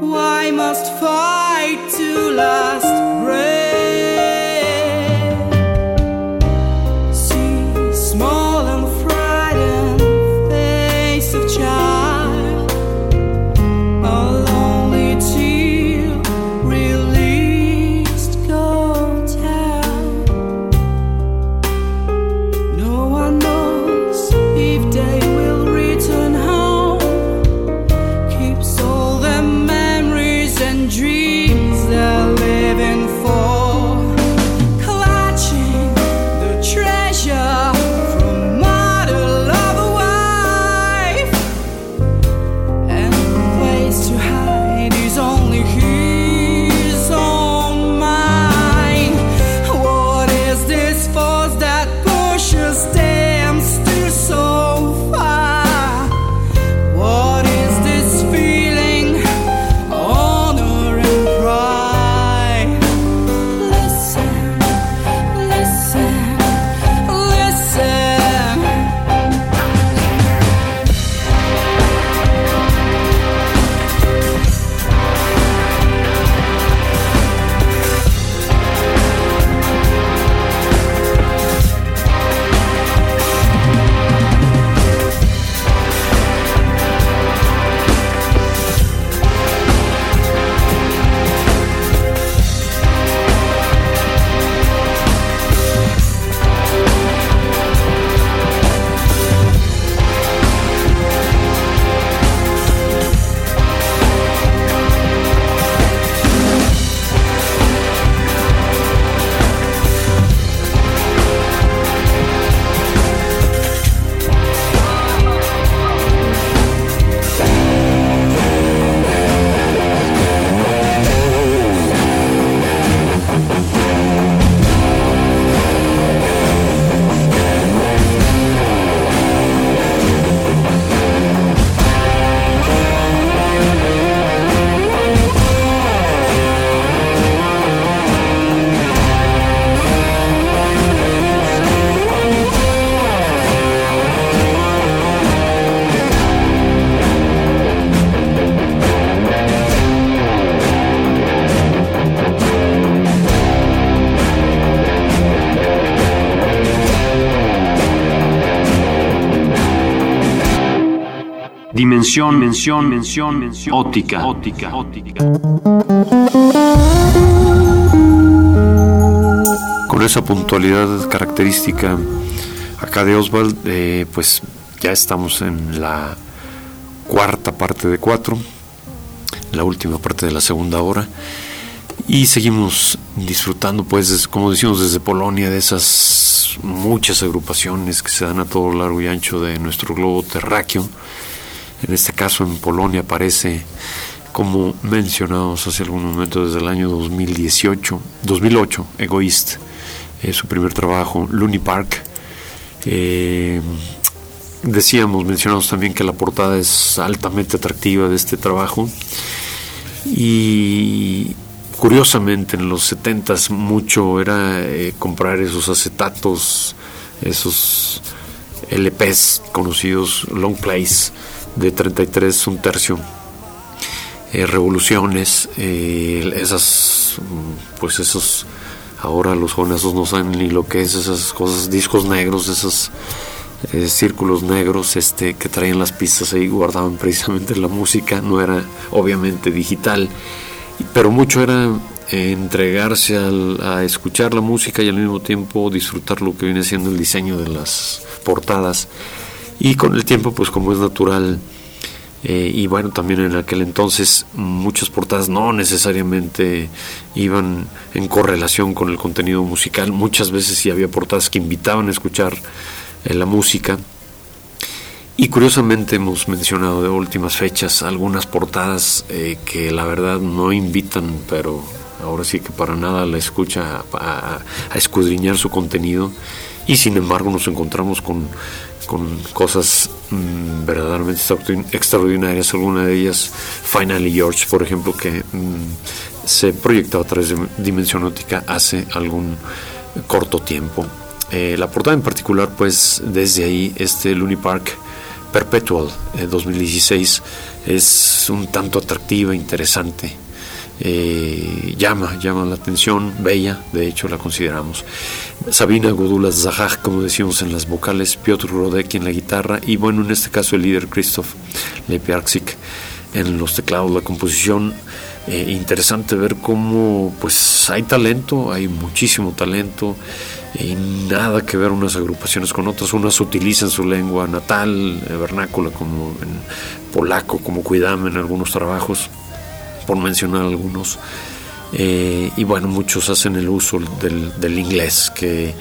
[0.02, 2.71] Why must fight to love?
[162.02, 163.76] Dimensión, mención, mención, mención.
[163.76, 165.24] Óptica, óptica, óptica.
[169.86, 171.96] Con esa puntualidad característica
[172.80, 174.42] acá de Oswald, eh, pues
[174.80, 176.16] ya estamos en la
[177.06, 178.36] cuarta parte de cuatro,
[179.52, 181.06] la última parte de la segunda hora.
[182.08, 188.40] Y seguimos disfrutando, pues, como decimos, desde Polonia, de esas muchas agrupaciones que se dan
[188.40, 190.88] a todo lo largo y ancho de nuestro globo terráqueo.
[191.92, 193.60] En este caso, en Polonia aparece,
[194.32, 199.56] como mencionamos hace algún momento, desde el año 2018, 2008, Egoist,
[200.22, 202.02] eh, su primer trabajo, Looney Park.
[202.86, 203.60] Eh,
[204.62, 208.88] decíamos, mencionamos también que la portada es altamente atractiva de este trabajo.
[210.06, 211.32] Y
[211.76, 216.74] curiosamente en los 70 mucho era eh, comprar esos acetatos,
[217.20, 218.00] esos
[218.70, 221.12] LPs conocidos, long plays
[221.56, 222.98] de 33, un tercio,
[224.32, 227.16] eh, revoluciones, eh, esas,
[227.80, 228.46] pues esos,
[229.00, 232.90] ahora los jóvenes no saben ni lo que es esas cosas, discos negros, esos
[233.86, 239.52] círculos negros este, que traían las pistas ahí, guardaban precisamente la música, no era obviamente
[239.52, 240.08] digital
[240.92, 241.70] pero mucho era
[242.10, 246.90] eh, entregarse a escuchar la música y al mismo tiempo disfrutar lo que viene siendo
[246.90, 248.88] el diseño de las portadas.
[249.64, 251.38] Y con el tiempo, pues como es natural,
[252.24, 256.68] eh, y bueno, también en aquel entonces muchas portadas no necesariamente
[257.14, 259.92] iban en correlación con el contenido musical.
[259.92, 262.36] Muchas veces sí había portadas que invitaban a escuchar
[263.04, 263.78] eh, la música
[265.16, 271.20] y curiosamente hemos mencionado de últimas fechas algunas portadas eh, que la verdad no invitan,
[271.30, 271.62] pero
[272.02, 274.40] ahora sí que para nada la escucha a,
[274.74, 276.10] escudriñar su contenido.
[276.66, 278.28] Y sin embargo nos encontramos con,
[279.32, 281.20] cosas mm, verdaderamente
[281.72, 282.52] extraordinarias.
[282.54, 283.30] Alguna de ellas,
[283.64, 289.36] Finally George, por ejemplo, que mm, se proyectó a través de Dimensión Óptica hace algún
[290.06, 290.86] corto tiempo.
[291.30, 294.76] Eh, la portada en particular, pues desde ahí, este Looney Park
[295.32, 295.88] Perpetual
[296.30, 297.22] 2016
[297.66, 300.21] eh, es un tanto atractiva, interesante.
[300.84, 304.84] Eh, llama, llama la atención, bella, de hecho la consideramos.
[305.48, 310.04] Sabina Godula Zahaj, como decimos en las vocales, Piotr Rodek en la guitarra y bueno,
[310.04, 311.34] en este caso el líder Christoph
[311.86, 312.56] Lepiarczyk
[313.14, 314.74] en los teclados, la composición.
[315.28, 319.94] Eh, interesante ver cómo pues hay talento, hay muchísimo talento
[320.58, 320.74] y
[321.08, 322.92] nada que ver unas agrupaciones con otras.
[322.92, 326.28] Unas utilizan su lengua natal, eh, vernácula, como en
[326.92, 329.10] polaco, como cuidame en algunos trabajos,
[329.82, 330.98] por mencionar algunos.
[331.72, 335.54] Eh, y bueno, muchos hacen el uso del, inglés, que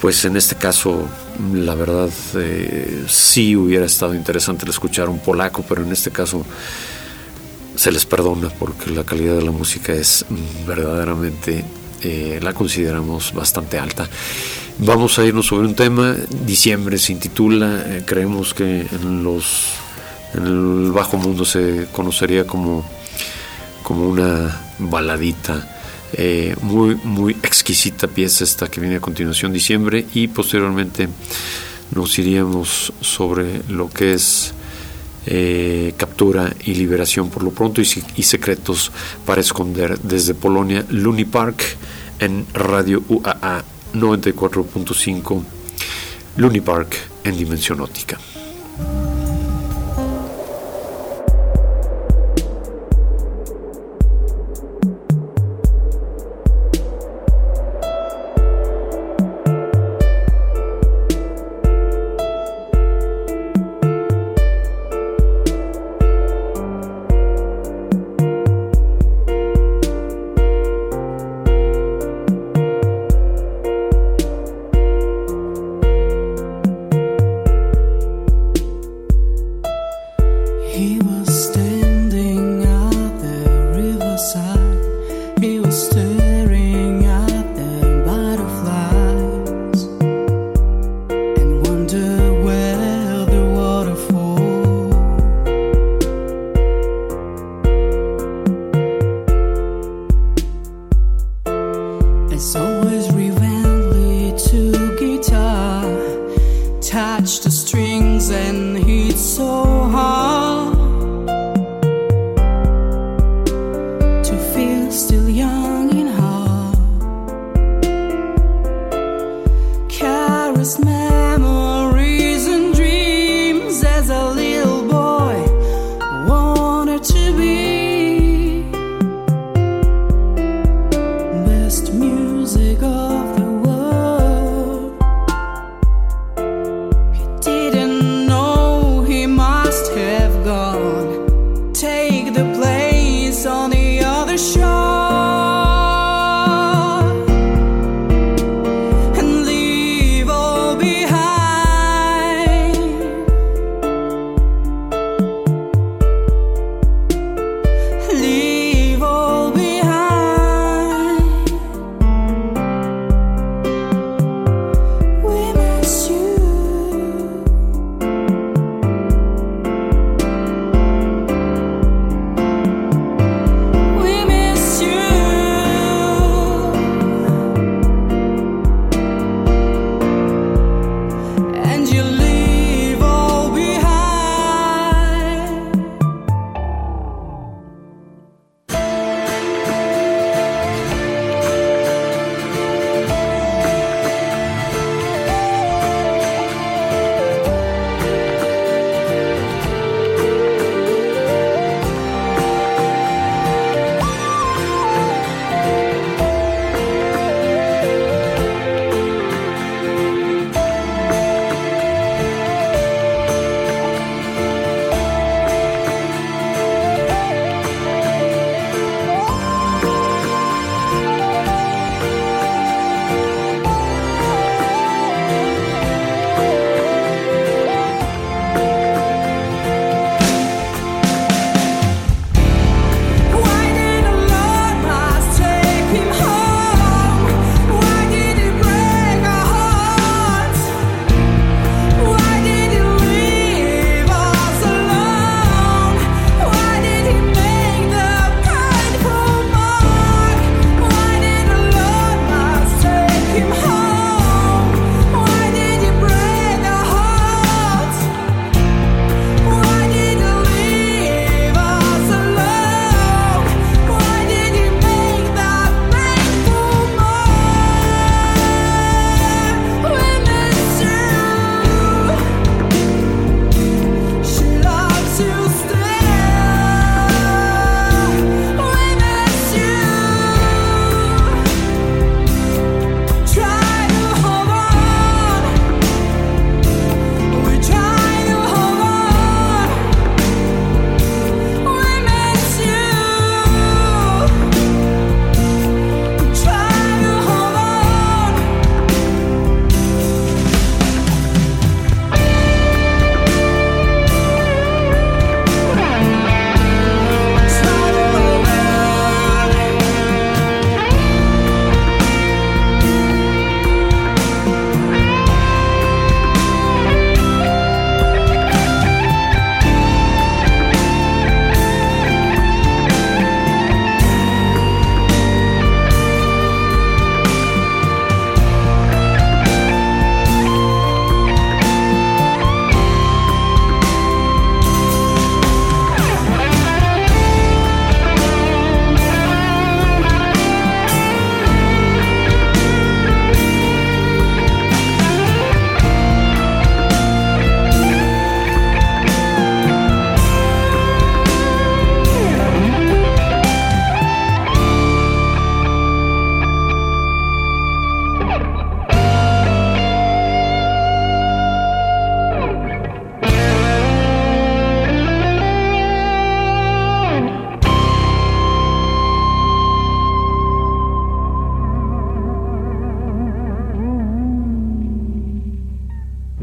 [0.00, 1.08] pues en este caso,
[1.54, 6.44] la verdad, eh, sí hubiera estado interesante escuchar un polaco, pero en este caso
[7.76, 10.26] se les perdona porque la calidad de la música es
[10.66, 11.64] verdaderamente
[12.02, 14.08] eh, la consideramos bastante alta.
[14.78, 19.74] Vamos a irnos sobre un tema, diciembre se intitula, eh, creemos que en, los,
[20.34, 22.84] en el bajo mundo se conocería como,
[23.82, 25.78] como una baladita.
[26.14, 31.08] Eh, muy muy exquisita pieza esta que viene a continuación diciembre y posteriormente
[31.94, 34.52] nos iríamos sobre lo que es
[35.96, 38.90] captura y liberación por lo pronto y, secretos
[39.24, 41.62] para esconder desde Polonia, Looney Park
[42.18, 43.62] en Radio UAA
[43.94, 45.44] 94.5
[46.36, 48.18] Looney Park en dimensión óptica.
[80.74, 81.21] Memories and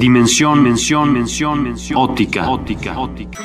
[0.09, 1.99] Dimensión, mención, mención, mención.
[1.99, 3.43] Óptica, óptica, óptica.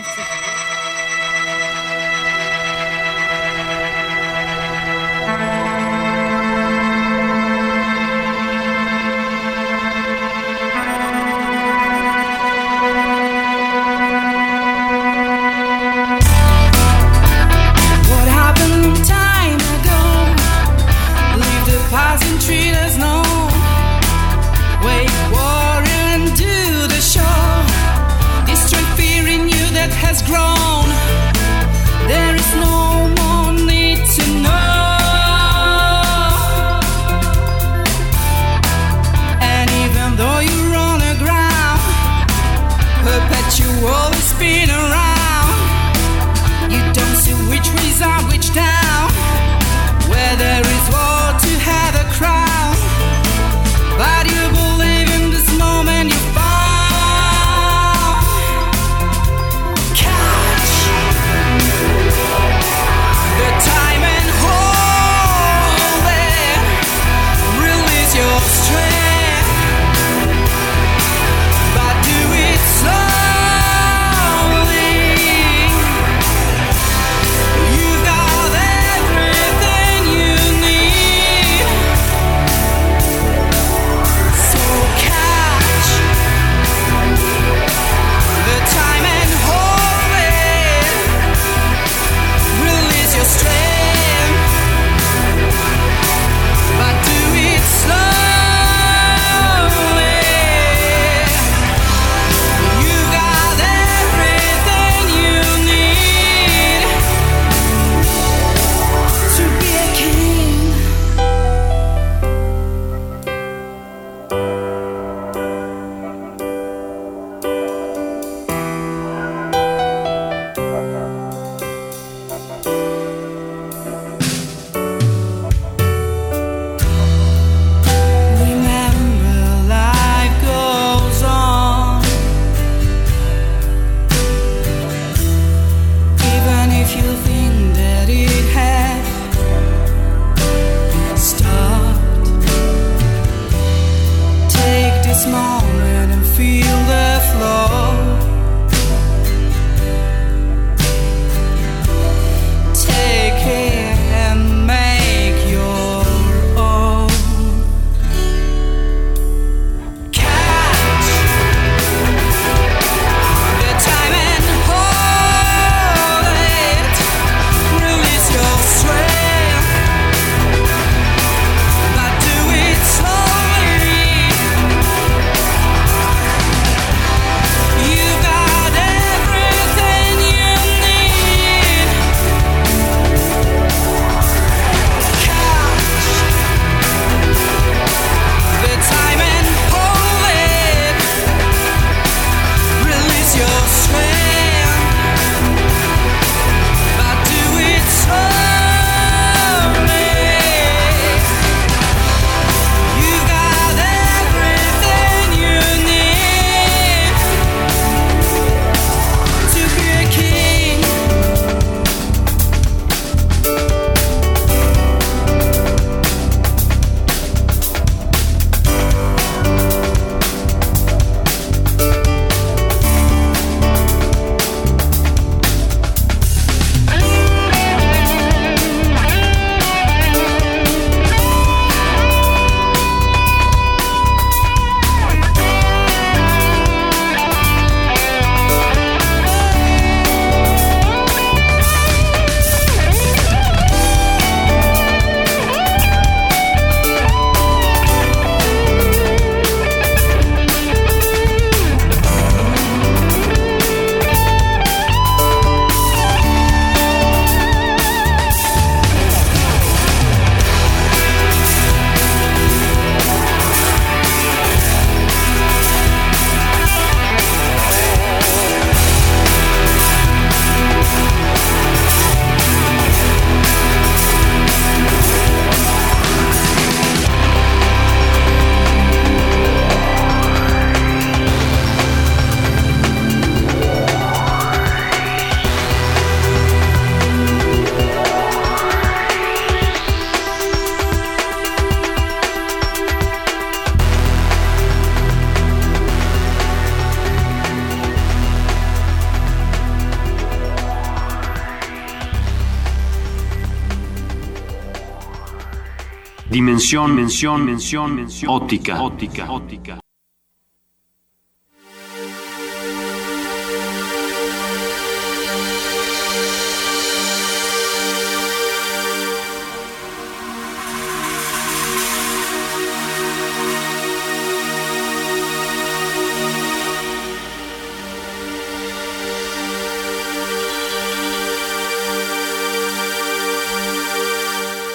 [306.55, 308.33] Dimensión, mención, mención, mención.
[308.33, 309.29] Óptica, óptica,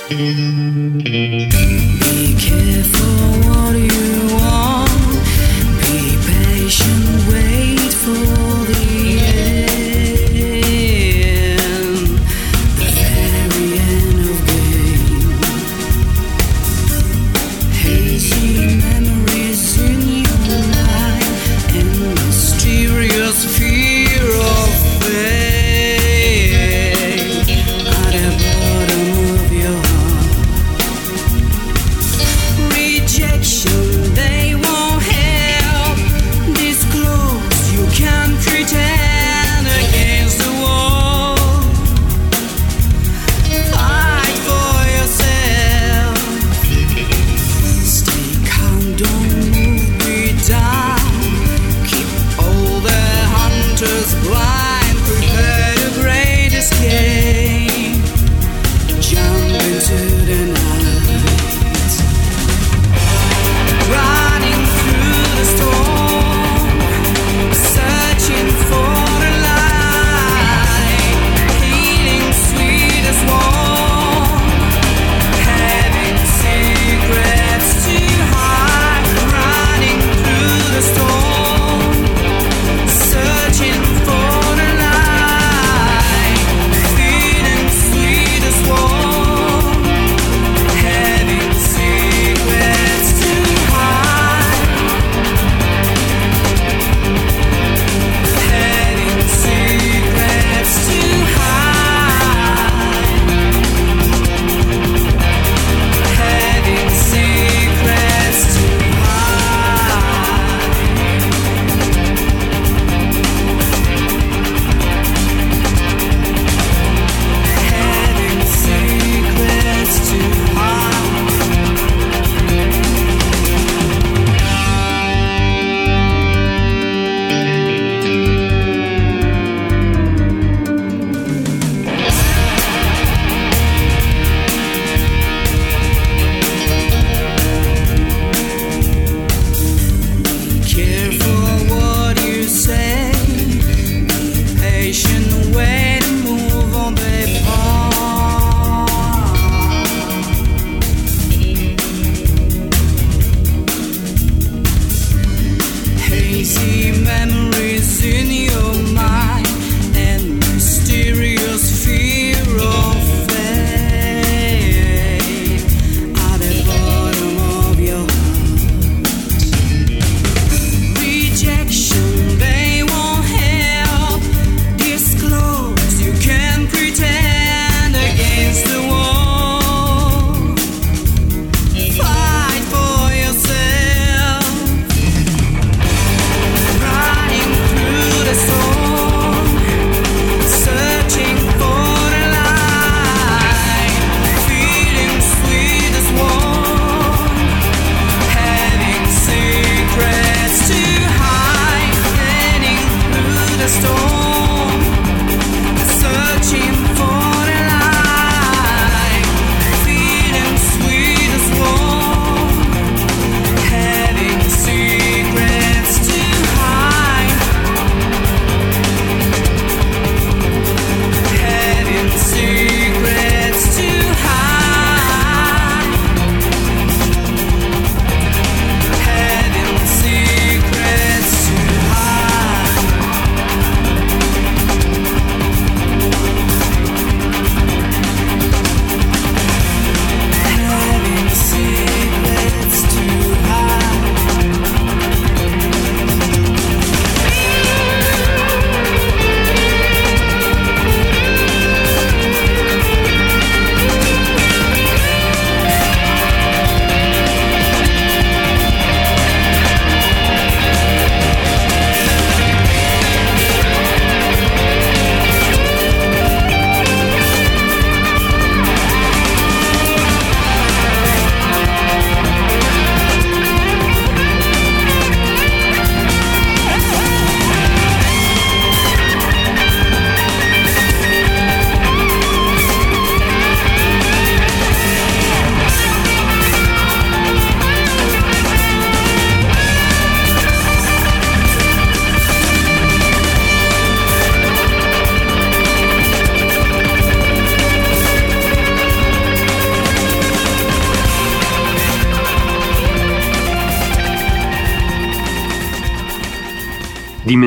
[0.10, 0.16] Be
[6.26, 7.69] patient, wait.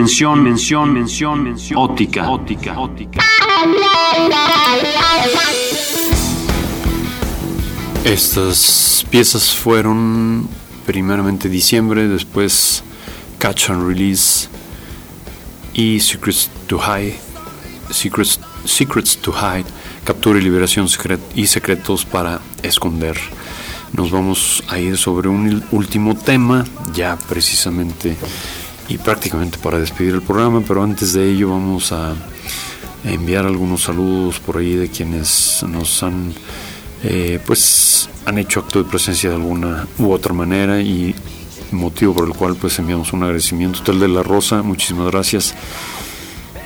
[0.03, 1.79] Dimensión, mención, mención, mención.
[1.79, 3.21] Óptica, óptica, óptica.
[8.05, 10.49] Estas piezas fueron
[10.87, 12.83] primeramente diciembre, después
[13.39, 14.49] Catch and Release
[15.73, 17.15] y Secrets to Hide,
[17.93, 19.67] Secrets, Secrets to Hide,
[20.03, 23.17] Captura y Liberación secret y Secretos para Esconder.
[23.93, 28.17] Nos vamos a ir sobre un último tema, ya precisamente
[28.89, 32.15] y prácticamente para despedir el programa, pero antes de ello vamos a
[33.05, 36.33] enviar algunos saludos por ahí de quienes nos han
[37.05, 41.15] eh, pues han hecho acto de presencia de alguna u otra manera y
[41.73, 43.81] motivo por el cual pues enviamos un agradecimiento.
[43.81, 45.55] Hotel de la Rosa, muchísimas gracias.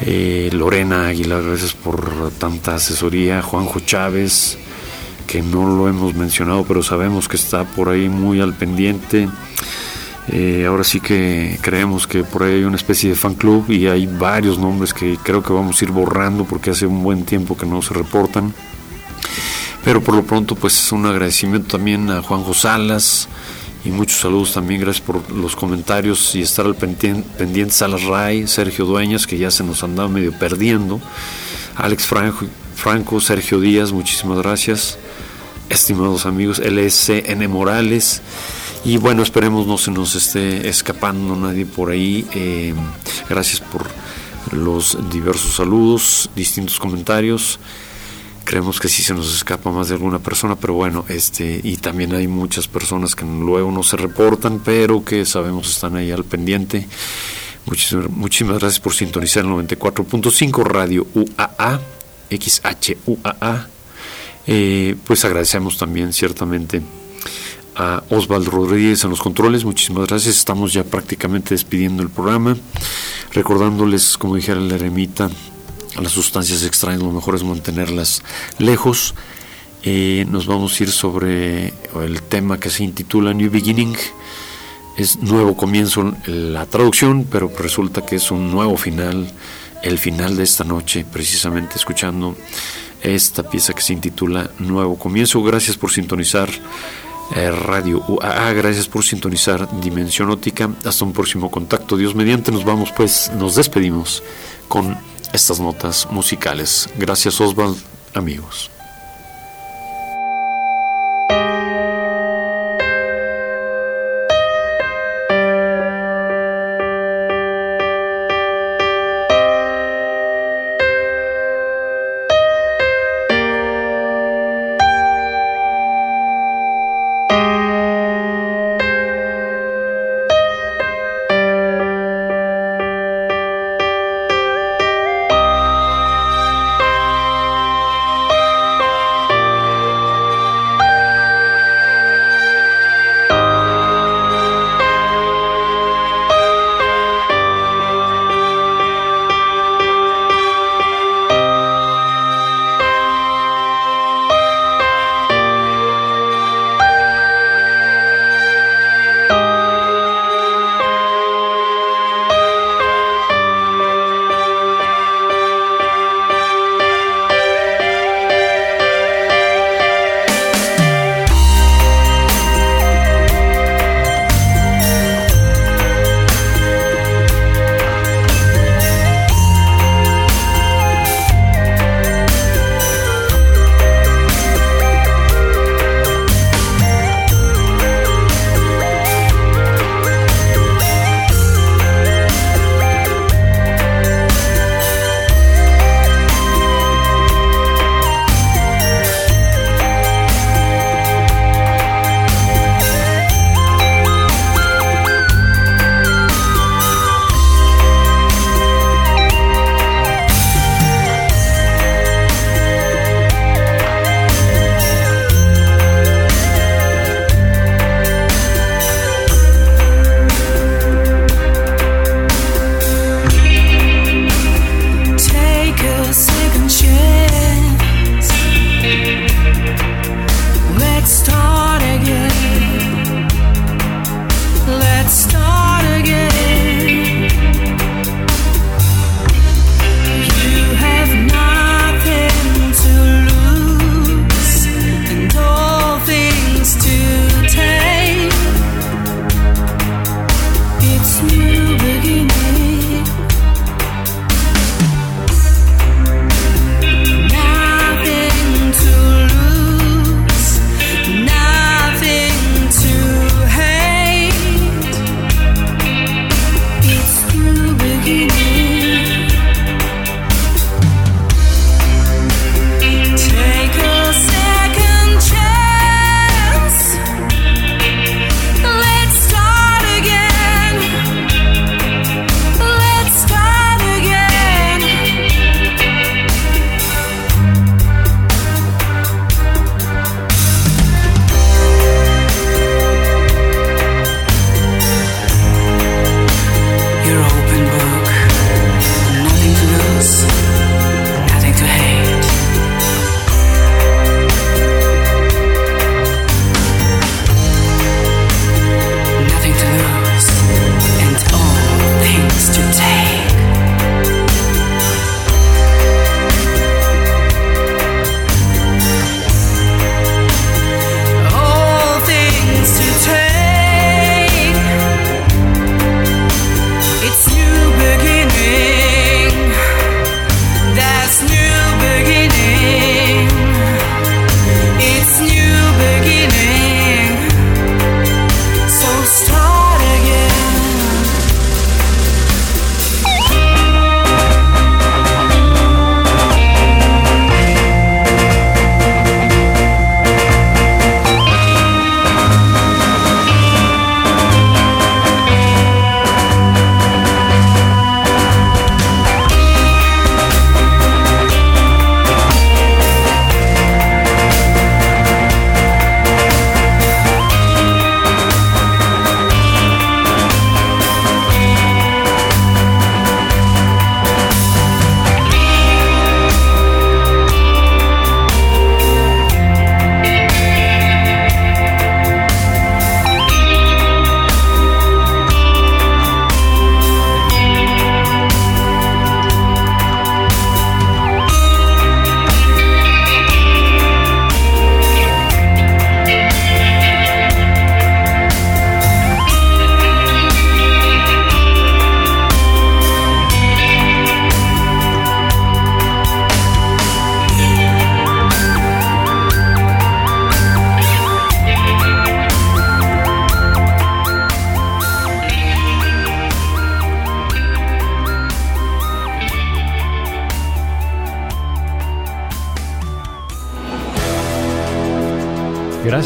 [0.03, 3.41] Eh, Lorena Aguilar, gracias por tanta asesoría.
[3.41, 4.59] Juanjo Chávez,
[5.27, 9.29] que no lo hemos mencionado, pero sabemos que está por ahí muy al pendiente.
[10.29, 13.87] Eh, ahora sí que creemos que por ahí hay una especie de fan club y
[13.87, 17.57] hay varios nombres que creo que vamos a ir borrando porque hace un buen tiempo
[17.57, 18.53] que no se reportan.
[19.85, 23.29] Pero por lo pronto, pues un agradecimiento también a Juanjo Salas
[23.85, 24.81] y muchos saludos también.
[24.81, 27.71] Gracias por los comentarios y estar al pendiente.
[27.71, 31.01] Salas Ray, Sergio Dueñas, que ya se nos andaba medio perdiendo.
[31.77, 34.99] Alex Franco, Franco Sergio Díaz, muchísimas gracias.
[35.69, 38.23] Estimados amigos, LSN Morales.
[38.87, 42.25] Y bueno, esperemos no se nos esté escapando nadie por ahí.
[42.33, 42.73] Eh,
[43.29, 43.85] gracias por
[44.57, 47.59] los diversos saludos, distintos comentarios
[48.45, 52.15] creemos que sí se nos escapa más de alguna persona, pero bueno, este, y también
[52.15, 56.87] hay muchas personas que luego no se reportan, pero que sabemos están ahí al pendiente.
[57.67, 61.81] Muchísimas, muchísimas gracias por sintonizar el 94.5 Radio UAA,
[62.31, 63.67] XHUAA.
[64.47, 66.81] Eh, pues agradecemos también ciertamente
[67.77, 69.65] a Osvaldo Rodríguez en los controles.
[69.65, 70.37] Muchísimas gracias.
[70.37, 72.57] Estamos ya prácticamente despidiendo el programa.
[73.33, 75.31] Recordándoles, como dijera la eremita,
[76.01, 78.23] las sustancias extrañas, lo mejor es mantenerlas
[78.59, 79.15] lejos.
[79.83, 81.69] Eh, nos vamos a ir sobre
[82.03, 83.95] el tema que se intitula New Beginning.
[84.97, 89.31] Es nuevo comienzo la traducción, pero resulta que es un nuevo final,
[89.83, 92.35] el final de esta noche, precisamente escuchando
[93.03, 95.43] esta pieza que se intitula Nuevo Comienzo.
[95.43, 96.49] Gracias por sintonizar
[97.35, 100.71] eh, Radio UAA, gracias por sintonizar Dimensión Óptica.
[100.85, 101.97] Hasta un próximo contacto.
[101.97, 104.23] Dios mediante, nos vamos pues, nos despedimos
[104.69, 104.97] con
[105.33, 106.89] estas notas musicales.
[106.99, 107.77] Gracias Oswald,
[108.15, 108.76] amigos.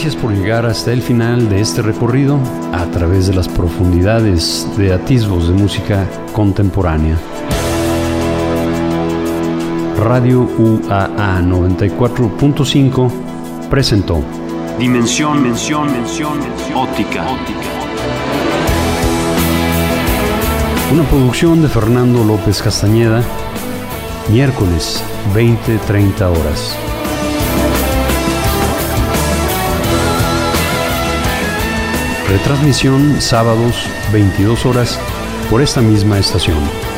[0.02, 2.40] Gracias por llegar hasta el final de este recorrido
[2.72, 7.18] a través de las profundidades de atisbos de música contemporánea.
[9.98, 13.10] Radio UAA 94.5
[13.68, 14.24] presentó
[14.78, 16.38] Dimensión, mención, mención,
[16.74, 17.68] óptica, óptica.
[20.94, 23.22] Una producción de Fernando López Castañeda,
[24.30, 25.04] miércoles
[25.34, 26.89] 20-30 horas.
[32.30, 35.00] Retransmisión sábados 22 horas
[35.50, 36.89] por esta misma estación.